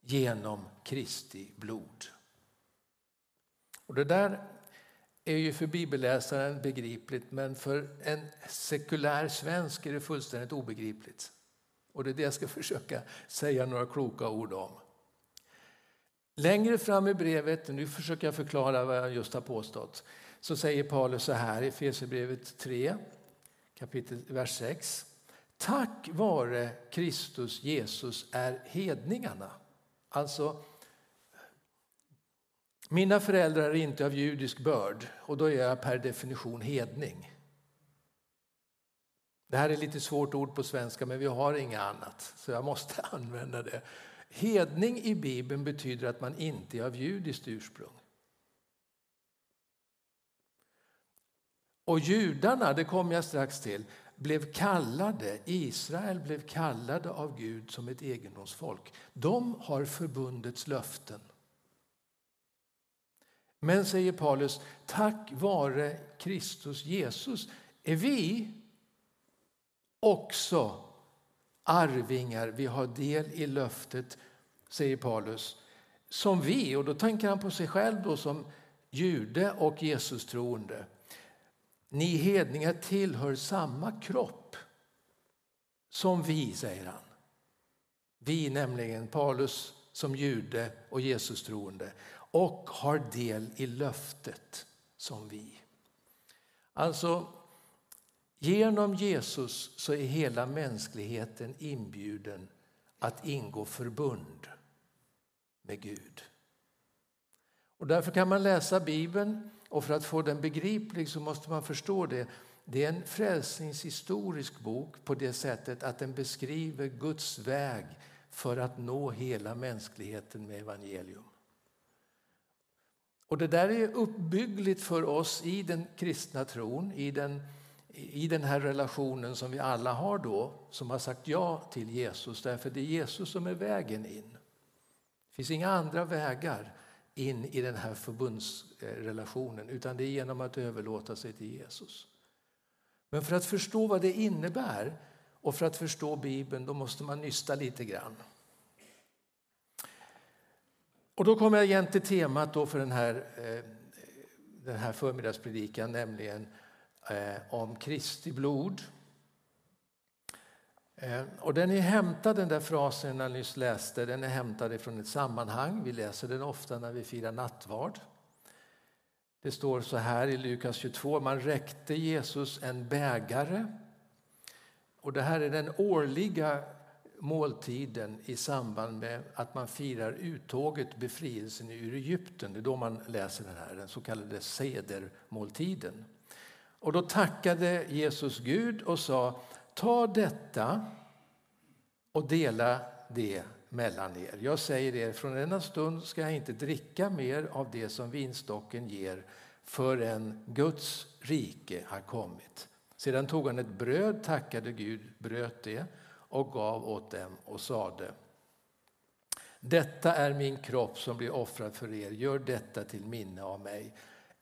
genom 0.02 0.66
Kristi 0.84 1.52
blod. 1.56 2.06
Och 3.86 3.96
det 3.96 4.04
där 4.04 4.48
är 5.26 5.38
ju 5.38 5.54
för 5.54 5.68
bibelläsaren 5.68 6.62
begripligt 6.62 7.32
men 7.32 7.56
för 7.56 7.98
en 8.04 8.28
sekulär 8.50 9.28
svensk 9.28 9.86
är 9.86 9.94
det 9.94 10.02
fullständigt 10.02 10.52
obegripligt. 10.52 11.32
Och 11.92 12.04
det 12.04 12.10
är 12.10 12.14
det 12.14 12.24
jag 12.24 12.34
ska 12.34 12.48
försöka 12.60 13.02
säga 13.28 13.66
några 13.66 13.86
kloka 13.86 14.30
ord 14.30 14.54
om. 14.54 14.72
Längre 16.36 16.78
fram 16.78 17.08
i 17.08 17.14
brevet, 17.14 17.68
nu 17.68 17.88
försöker 17.88 18.28
jag 18.28 18.36
förklara 18.36 18.86
vad 18.86 18.98
jag 18.98 19.14
just 19.14 19.34
har 19.34 19.42
påstått, 19.42 20.04
så 20.40 20.56
säger 20.56 20.84
Paulus 20.84 21.24
så 21.24 21.34
här 21.34 21.62
i 21.62 21.68
Efesierbrevet 21.68 22.58
3, 22.58 22.96
kapitel, 23.76 24.26
vers 24.28 24.58
6. 24.58 25.12
Tack 25.58 26.10
vare 26.12 26.70
Kristus 26.92 27.64
Jesus 27.64 28.26
är 28.32 28.64
hedningarna, 28.66 29.52
alltså 30.10 30.64
mina 32.90 33.20
föräldrar 33.20 33.70
är 33.70 33.74
inte 33.74 34.06
av 34.06 34.14
judisk 34.14 34.60
börd 34.60 35.08
och 35.20 35.38
då 35.38 35.46
är 35.46 35.56
jag 35.56 35.82
per 35.82 35.98
definition 35.98 36.62
hedning. 36.62 37.32
Det 39.48 39.58
här 39.58 39.70
är 39.70 39.78
lite 39.78 40.00
svårt 40.00 40.34
ord 40.34 40.56
på 40.56 40.64
svenska 40.64 41.06
men 41.06 41.20
vi 41.20 41.26
har 41.26 41.54
inget 41.54 41.80
annat 41.80 42.34
så 42.38 42.52
jag 42.52 42.64
måste 42.64 43.02
använda 43.12 43.64
det. 43.64 43.82
Hedning 44.30 44.98
i 44.98 45.16
Bibeln 45.16 45.64
betyder 45.64 46.08
att 46.08 46.22
man 46.22 46.38
inte 46.38 46.78
är 46.78 46.84
av 46.84 46.96
judiskt 46.96 47.48
ursprung. 47.48 47.94
Och 51.86 52.00
judarna, 52.00 52.74
det 52.74 52.84
kommer 52.84 53.16
jag 53.16 53.26
strax 53.26 53.62
till, 53.62 53.86
blev 54.24 54.54
kallade, 54.54 55.40
Israel 55.46 56.20
blev 56.20 56.42
kallade 56.42 57.10
av 57.10 57.38
Gud 57.38 57.72
som 57.72 57.88
ett 57.88 58.02
egendomsfolk. 58.02 58.94
De 59.14 59.56
har 59.60 59.86
förbundets 59.86 60.68
löften. 60.68 61.20
Men, 63.60 63.86
säger 63.86 64.12
Paulus, 64.12 64.62
tack 64.86 65.31
vare 65.31 66.00
Kristus 66.18 66.86
Jesus 66.86 67.50
är 67.84 67.96
vi 67.96 68.52
också 70.00 70.84
arvingar, 71.64 72.48
vi 72.48 72.66
har 72.66 72.88
del 72.88 73.26
i 73.34 73.48
löftet, 73.48 74.18
säger 74.69 74.97
Paulus, 74.97 75.57
som 76.09 76.42
vi, 76.42 76.76
och 76.76 76.86
då 76.86 76.94
tänker 76.94 77.30
han 77.30 77.40
på 77.40 77.52
sig 77.52 77.68
själv 77.68 78.02
då 78.04 78.18
som 78.18 78.45
jude 78.90 79.52
och 79.52 79.83
Jesus 79.83 80.26
troende. 80.26 80.86
Ni 81.94 82.18
hedningar 82.18 82.73
tillhör 82.73 83.35
samma 83.35 83.92
kropp 84.02 84.56
som 85.90 86.23
vi, 86.23 86.54
säger 86.54 86.85
han. 86.85 87.04
Vi, 88.19 88.50
nämligen 88.50 89.07
Paulus 89.07 89.73
som 89.92 90.16
jude 90.16 90.71
och 90.90 91.02
Jesus 91.02 91.44
troende 91.44 91.94
och 92.16 92.69
har 92.69 93.00
del 93.12 93.52
i 93.56 93.66
löftet 93.66 94.66
som 94.97 95.30
vi. 95.30 95.59
Alltså, 96.73 97.28
Genom 98.44 98.95
Jesus 98.95 99.71
så 99.76 99.94
är 99.94 100.06
hela 100.06 100.45
mänskligheten 100.45 101.56
inbjuden 101.59 102.47
att 103.00 103.26
ingå 103.26 103.66
förbund 103.66 104.47
med 105.62 105.81
Gud. 105.81 106.23
Och 107.78 107.88
därför 107.88 108.12
kan 108.12 108.28
man 108.28 108.44
läsa 108.44 108.80
Bibeln 108.80 109.50
och 109.73 109.83
för 109.83 109.94
att 109.94 110.06
få 110.06 110.21
den 110.21 110.42
begriplig 110.42 111.09
så 111.09 111.19
måste 111.19 111.49
man 111.49 111.63
förstå 111.63 112.06
det. 112.06 112.27
Det 112.65 112.85
är 112.85 112.89
en 112.89 113.03
frälsningshistorisk 113.03 114.59
bok 114.59 114.95
på 115.06 115.15
det 115.15 115.33
sättet 115.33 115.83
att 115.83 115.99
den 115.99 116.13
beskriver 116.13 116.87
Guds 116.87 117.39
väg 117.39 117.85
för 118.30 118.57
att 118.57 118.77
nå 118.77 119.11
hela 119.11 119.56
mänskligheten 119.56 120.47
med 120.47 120.59
evangelium. 120.59 121.23
Och 123.27 123.37
det 123.37 123.47
där 123.47 123.69
är 123.69 123.94
uppbyggligt 123.94 124.81
för 124.81 125.03
oss 125.03 125.42
i 125.45 125.63
den 125.63 125.87
kristna 125.95 126.45
tron, 126.45 126.92
i 126.92 127.11
den 127.11 127.42
i 127.95 128.27
den 128.27 128.44
här 128.44 128.59
relationen 128.59 129.35
som 129.35 129.51
vi 129.51 129.59
alla 129.59 129.94
har 129.94 130.18
då, 130.18 130.53
som 130.69 130.89
har 130.89 130.99
sagt 130.99 131.27
ja 131.27 131.69
till 131.71 131.89
Jesus, 131.89 132.42
därför 132.42 132.69
det 132.69 132.80
är 132.80 132.83
Jesus 132.83 133.30
som 133.30 133.47
är 133.47 133.53
vägen 133.53 134.06
in. 134.06 134.37
Det 135.30 135.35
finns 135.35 135.51
inga 135.51 135.69
andra 135.69 136.06
vägar 136.06 136.73
in 137.16 137.46
i 137.46 137.62
den 137.62 137.76
här 137.76 137.94
förbundsrelationen, 137.94 139.70
utan 139.70 139.98
det 139.98 140.04
är 140.04 140.08
genom 140.08 140.42
att 140.42 140.58
överlåta 140.58 141.16
sig 141.16 141.34
till 141.34 141.54
Jesus. 141.54 142.08
Men 143.10 143.22
för 143.22 143.36
att 143.36 143.46
förstå 143.46 143.88
vad 143.88 144.02
det 144.02 144.12
innebär 144.12 144.98
och 145.42 145.56
för 145.56 145.66
att 145.66 145.78
förstå 145.78 146.16
Bibeln, 146.16 146.66
då 146.66 146.74
måste 146.74 147.04
man 147.04 147.22
nysta 147.22 147.56
lite 147.56 147.86
grann. 147.86 148.16
Och 151.16 151.26
då 151.26 151.36
kommer 151.36 151.58
jag 151.58 151.66
igen 151.66 151.88
till 151.88 152.02
temat 152.02 152.54
då 152.54 152.66
för 152.66 152.80
den 152.80 152.92
här, 152.92 153.16
eh, 153.38 153.72
den 154.64 154.78
här 154.78 154.94
förmiddagspredikan, 154.94 155.92
nämligen 155.92 156.48
eh, 157.10 157.36
om 157.50 157.76
Kristi 157.76 158.32
blod. 158.32 158.82
Eh, 161.04 161.24
och 161.40 161.54
den 161.54 161.72
är 161.72 161.80
hämtad, 161.80 162.36
den 162.36 162.48
där 162.48 162.60
frasen 162.60 163.19
jag 163.19 163.31
nyss 163.31 163.57
läste, 163.57 164.06
den 164.06 164.24
är 164.24 164.28
hämtad 164.28 164.81
från 164.81 165.00
ett 165.00 165.07
sammanhang. 165.07 165.83
Vi 165.83 165.92
läser 165.92 166.28
den 166.28 166.42
ofta 166.42 166.80
när 166.80 166.92
vi 166.92 167.04
firar 167.04 167.31
nattvard. 167.31 168.00
Det 169.42 169.52
står 169.52 169.81
så 169.81 169.98
här 169.98 170.28
i 170.28 170.38
Lukas 170.38 170.76
22, 170.76 171.19
man 171.19 171.40
räckte 171.40 171.95
Jesus 171.95 172.64
en 172.64 172.88
bägare. 172.88 173.66
Och 175.02 175.14
det 175.14 175.22
här 175.22 175.40
är 175.40 175.50
den 175.50 175.74
årliga 175.78 176.64
måltiden 177.19 178.22
i 178.26 178.36
samband 178.36 179.00
med 179.00 179.24
att 179.33 179.56
man 179.56 179.68
firar 179.68 180.12
uttåget, 180.12 180.98
befrielsen 180.98 181.72
ur 181.72 181.94
Egypten. 181.94 182.54
Det 182.54 182.60
är 182.60 182.62
då 182.62 182.76
man 182.76 183.04
läser 183.07 183.44
den 183.44 183.56
här, 183.56 183.76
den 183.76 183.88
så 183.88 184.02
kallade 184.02 184.42
sedermåltiden. 184.42 186.06
Och 186.80 186.92
då 186.92 187.02
tackade 187.02 187.86
Jesus 187.90 188.40
Gud 188.40 188.81
och 188.81 189.00
sa, 189.00 189.42
ta 189.75 190.07
detta 190.07 190.85
och 192.11 192.27
dela 192.27 192.80
det 193.09 193.44
mellan 193.69 194.18
er. 194.18 194.37
Jag 194.39 194.59
säger 194.59 194.95
er, 194.95 195.11
från 195.11 195.33
denna 195.33 195.61
stund 195.61 196.03
ska 196.03 196.21
jag 196.21 196.35
inte 196.35 196.51
dricka 196.51 197.09
mer 197.09 197.47
av 197.51 197.71
det 197.71 197.89
som 197.89 198.11
vinstocken 198.11 198.89
ger 198.89 199.25
förrän 199.63 200.44
Guds 200.45 201.07
rike 201.19 201.83
har 201.87 202.01
kommit. 202.01 202.68
Sedan 202.95 203.27
tog 203.27 203.47
han 203.47 203.59
ett 203.59 203.68
bröd, 203.68 204.23
tackade 204.23 204.71
Gud, 204.71 205.01
bröt 205.18 205.63
det 205.63 205.85
och 206.09 206.51
gav 206.51 206.89
åt 206.89 207.11
dem 207.11 207.37
och 207.45 207.61
sade 207.61 208.11
Detta 209.59 210.15
är 210.15 210.33
min 210.33 210.57
kropp 210.57 210.99
som 210.99 211.18
blir 211.18 211.31
offrad 211.31 211.75
för 211.75 211.94
er, 211.94 212.11
gör 212.11 212.39
detta 212.39 212.83
till 212.83 213.06
minne 213.06 213.44
av 213.44 213.59
mig. 213.59 213.94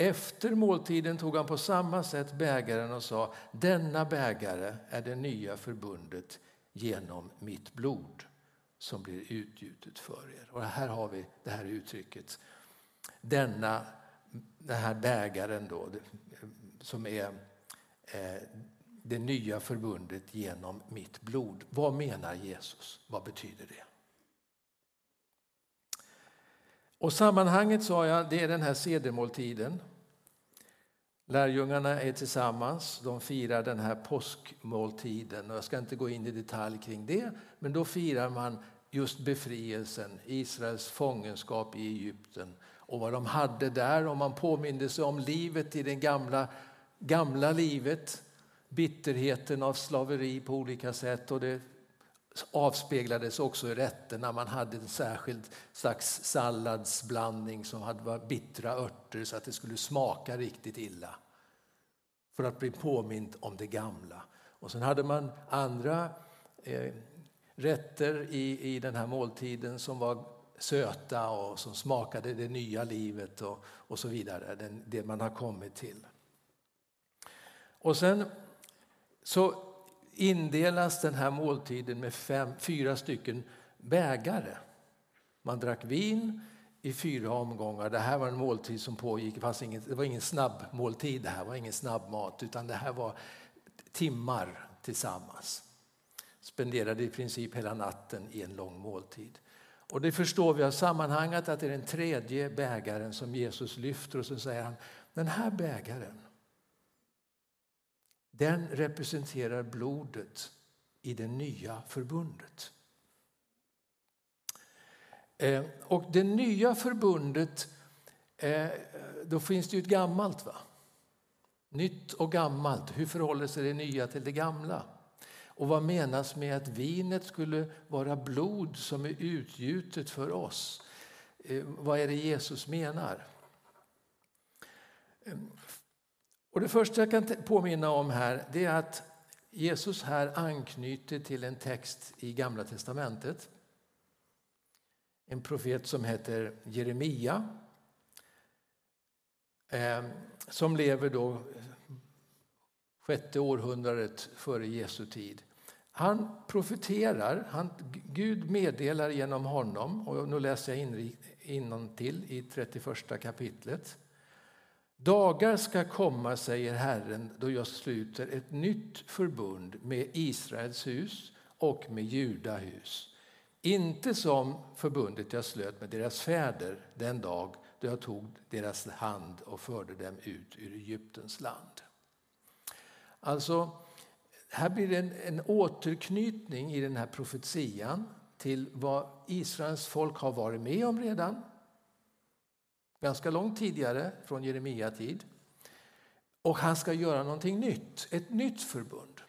Efter 0.01 0.55
måltiden 0.55 1.17
tog 1.17 1.35
han 1.35 1.45
på 1.45 1.57
samma 1.57 2.03
sätt 2.03 2.33
bägaren 2.33 2.91
och 2.91 3.03
sa 3.03 3.33
Denna 3.51 4.05
bägare 4.05 4.75
är 4.89 5.01
det 5.01 5.15
nya 5.15 5.57
förbundet 5.57 6.39
genom 6.73 7.29
mitt 7.39 7.73
blod 7.73 8.23
som 8.77 9.03
blir 9.03 9.31
utgjutet 9.31 9.99
för 9.99 10.33
er. 10.35 10.47
Och 10.51 10.63
här 10.63 10.87
har 10.87 11.07
vi 11.07 11.25
det 11.43 11.49
här 11.49 11.65
uttrycket. 11.65 12.39
Denna, 13.21 13.85
den 14.57 14.77
här 14.77 14.93
bägaren 14.93 15.67
då, 15.69 15.89
som 16.81 17.07
är 17.07 17.25
eh, 18.05 18.41
det 19.03 19.19
nya 19.19 19.59
förbundet 19.59 20.35
genom 20.35 20.83
mitt 20.89 21.21
blod. 21.21 21.63
Vad 21.69 21.93
menar 21.93 22.33
Jesus? 22.33 22.99
Vad 23.07 23.23
betyder 23.23 23.65
det? 23.65 23.83
Och 26.97 27.13
sammanhanget 27.13 27.83
sa 27.83 28.05
jag, 28.05 28.29
det 28.29 28.39
är 28.39 28.47
den 28.47 28.61
här 28.61 28.73
sedermåltiden. 28.73 29.81
Lärjungarna 31.31 32.01
är 32.01 32.11
tillsammans, 32.11 33.01
de 33.03 33.21
firar 33.21 33.63
den 33.63 33.79
här 33.79 33.95
påskmåltiden. 33.95 35.51
Och 35.51 35.57
jag 35.57 35.63
ska 35.63 35.77
inte 35.77 35.95
gå 35.95 36.09
in 36.09 36.27
i 36.27 36.31
detalj 36.31 36.77
kring 36.77 37.05
det, 37.05 37.31
men 37.59 37.73
då 37.73 37.85
firar 37.85 38.29
man 38.29 38.57
just 38.89 39.19
befrielsen, 39.19 40.19
Israels 40.25 40.87
fångenskap 40.87 41.75
i 41.75 41.87
Egypten 41.87 42.53
och 42.63 42.99
vad 42.99 43.13
de 43.13 43.25
hade 43.25 43.69
där. 43.69 44.07
Och 44.07 44.17
man 44.17 44.35
påminde 44.35 44.89
sig 44.89 45.03
om 45.03 45.19
livet 45.19 45.75
i 45.75 45.83
det 45.83 45.95
gamla, 45.95 46.47
gamla 46.99 47.51
livet, 47.51 48.23
bitterheten 48.69 49.63
av 49.63 49.73
slaveri 49.73 50.39
på 50.39 50.55
olika 50.55 50.93
sätt. 50.93 51.31
Och 51.31 51.39
det 51.39 51.61
avspeglades 52.51 53.39
också 53.39 53.67
i 53.67 53.75
rätterna. 53.75 54.31
Man 54.31 54.47
hade 54.47 54.77
en 54.77 54.87
särskild 54.87 55.49
slags 55.73 56.23
salladsblandning 56.23 57.65
som 57.65 57.81
hade 57.81 58.19
bittra 58.19 58.71
örter 58.71 59.23
så 59.23 59.35
att 59.35 59.43
det 59.43 59.51
skulle 59.51 59.77
smaka 59.77 60.37
riktigt 60.37 60.77
illa. 60.77 61.15
För 62.33 62.43
att 62.43 62.59
bli 62.59 62.71
påmind 62.71 63.35
om 63.39 63.57
det 63.57 63.67
gamla. 63.67 64.21
Och 64.33 64.71
sen 64.71 64.81
hade 64.81 65.03
man 65.03 65.31
andra 65.49 66.09
eh, 66.63 66.93
rätter 67.55 68.27
i, 68.29 68.75
i 68.75 68.79
den 68.79 68.95
här 68.95 69.07
måltiden 69.07 69.79
som 69.79 69.99
var 69.99 70.25
söta 70.57 71.29
och 71.29 71.59
som 71.59 71.73
smakade 71.73 72.33
det 72.33 72.49
nya 72.49 72.83
livet 72.83 73.41
och, 73.41 73.65
och 73.65 73.99
så 73.99 74.07
vidare, 74.07 74.55
den, 74.55 74.83
det 74.87 75.03
man 75.03 75.21
har 75.21 75.29
kommit 75.29 75.75
till. 75.75 76.05
Och 77.81 77.97
sen 77.97 78.25
så 79.23 79.70
indelas 80.13 81.01
den 81.01 81.13
här 81.13 81.31
måltiden 81.31 81.99
med 81.99 82.13
fem, 82.13 82.49
fyra 82.59 82.95
stycken 82.95 83.43
bägare. 83.77 84.57
Man 85.41 85.59
drack 85.59 85.85
vin 85.85 86.41
i 86.81 86.93
fyra 86.93 87.31
omgångar. 87.31 87.89
Det 87.89 87.99
här 87.99 88.17
var 88.17 88.27
en 88.27 88.37
måltid 88.37 88.81
som 88.81 88.95
pågick. 88.95 89.35
Det, 89.35 89.41
fanns 89.41 89.61
ingen, 89.61 89.83
det 89.87 89.95
var 89.95 90.03
ingen 90.03 90.21
snabbmåltid, 90.21 91.21
det 91.21 91.29
här 91.29 91.45
var 91.45 91.55
ingen 91.55 91.73
snabbmat 91.73 92.43
utan 92.43 92.67
det 92.67 92.73
här 92.73 92.93
var 92.93 93.13
timmar 93.91 94.67
tillsammans. 94.81 95.63
Spenderade 96.41 97.03
i 97.03 97.09
princip 97.09 97.55
hela 97.55 97.73
natten 97.73 98.27
i 98.31 98.41
en 98.41 98.55
lång 98.55 98.79
måltid. 98.79 99.39
Och 99.91 100.01
det 100.01 100.11
förstår 100.11 100.53
vi 100.53 100.63
av 100.63 100.71
sammanhanget 100.71 101.49
att 101.49 101.59
det 101.59 101.65
är 101.65 101.71
den 101.71 101.85
tredje 101.85 102.49
bägaren 102.49 103.13
som 103.13 103.35
Jesus 103.35 103.77
lyfter 103.77 104.19
och 104.19 104.25
så 104.25 104.39
säger 104.39 104.63
han 104.63 104.75
den 105.13 105.27
här 105.27 105.51
bägaren 105.51 106.21
den 108.31 108.67
representerar 108.67 109.63
blodet 109.63 110.51
i 111.01 111.13
det 111.13 111.27
nya 111.27 111.81
förbundet. 111.87 112.71
Eh, 115.37 115.65
och 115.83 116.11
det 116.11 116.23
nya 116.23 116.75
förbundet, 116.75 117.67
eh, 118.37 118.67
då 119.25 119.39
finns 119.39 119.69
det 119.69 119.77
ju 119.77 119.81
ett 119.81 119.89
gammalt. 119.89 120.45
va? 120.45 120.55
Nytt 121.69 122.13
och 122.13 122.31
gammalt. 122.31 122.97
Hur 122.97 123.05
förhåller 123.05 123.47
sig 123.47 123.63
det 123.63 123.73
nya 123.73 124.07
till 124.07 124.23
det 124.23 124.31
gamla? 124.31 124.85
Och 125.45 125.67
vad 125.67 125.83
menas 125.83 126.35
med 126.35 126.57
att 126.57 126.67
vinet 126.67 127.25
skulle 127.25 127.71
vara 127.87 128.15
blod 128.15 128.77
som 128.77 129.05
är 129.05 129.15
utgjutet 129.19 130.09
för 130.09 130.31
oss? 130.31 130.81
Eh, 131.43 131.63
vad 131.65 131.99
är 131.99 132.07
det 132.07 132.15
Jesus 132.15 132.67
menar? 132.67 133.27
Och 136.51 136.61
det 136.61 136.69
första 136.69 137.01
jag 137.01 137.11
kan 137.11 137.25
påminna 137.45 137.89
om 137.89 138.09
här 138.09 138.45
det 138.53 138.65
är 138.65 138.75
att 138.75 139.03
Jesus 139.49 140.03
här 140.03 140.39
anknyter 140.39 141.19
till 141.19 141.43
en 141.43 141.55
text 141.55 142.13
i 142.17 142.33
Gamla 142.33 142.63
testamentet. 142.63 143.49
En 145.25 145.41
profet 145.41 145.87
som 145.87 146.03
heter 146.03 146.55
Jeremia 146.63 147.49
eh, 149.69 150.03
som 150.47 150.77
lever 150.77 151.09
då 151.09 151.41
sjätte 152.99 153.39
århundradet 153.39 154.29
före 154.35 154.67
Jesu 154.67 155.05
tid. 155.05 155.41
Han 155.91 156.41
profeterar, 156.47 157.47
han, 157.49 157.69
Gud 158.05 158.51
meddelar 158.51 159.09
genom 159.09 159.45
honom, 159.45 160.07
och 160.07 160.29
nu 160.29 160.39
läser 160.39 160.75
jag 160.75 160.81
in, 161.41 161.95
till 161.95 162.25
i 162.31 162.43
31 162.43 163.21
kapitlet. 163.21 163.97
Dagar 165.03 165.57
ska 165.57 165.83
komma, 165.83 166.37
säger 166.37 166.73
Herren, 166.73 167.29
då 167.39 167.51
jag 167.51 167.67
sluter 167.67 168.27
ett 168.27 168.51
nytt 168.51 168.97
förbund 168.97 169.75
med 169.83 170.07
Israels 170.13 170.87
hus 170.87 171.31
och 171.57 171.85
med 171.89 172.03
Judahus. 172.03 173.09
Inte 173.61 174.15
som 174.15 174.55
förbundet 174.75 175.33
jag 175.33 175.45
slöt 175.45 175.81
med 175.81 175.89
deras 175.89 176.21
fäder 176.21 176.77
den 176.95 177.21
dag 177.21 177.55
då 177.79 177.87
jag 177.87 178.01
tog 178.01 178.25
deras 178.49 178.87
hand 178.87 179.41
och 179.45 179.59
förde 179.59 179.93
dem 179.93 180.17
ut 180.23 180.55
ur 180.57 180.73
Egyptens 180.73 181.41
land. 181.41 181.81
Alltså, 183.19 183.69
här 184.49 184.69
blir 184.69 184.87
det 184.87 184.97
en, 184.97 185.11
en 185.25 185.41
återknytning 185.45 186.73
i 186.73 186.81
den 186.81 186.97
här 186.97 187.07
profetian 187.07 188.07
till 188.37 188.69
vad 188.73 189.07
Israels 189.27 189.87
folk 189.87 190.17
har 190.17 190.31
varit 190.31 190.61
med 190.61 190.85
om 190.85 190.99
redan 190.99 191.43
ganska 193.01 193.29
långt 193.29 193.59
tidigare, 193.59 194.11
från 194.25 194.43
Jeremia 194.43 194.91
tid. 194.91 195.23
Och 196.41 196.57
han 196.57 196.75
ska 196.75 196.93
göra 196.93 197.23
någonting 197.23 197.59
nytt, 197.59 198.07
ett 198.11 198.29
nytt 198.29 198.61
förbund. 198.61 199.21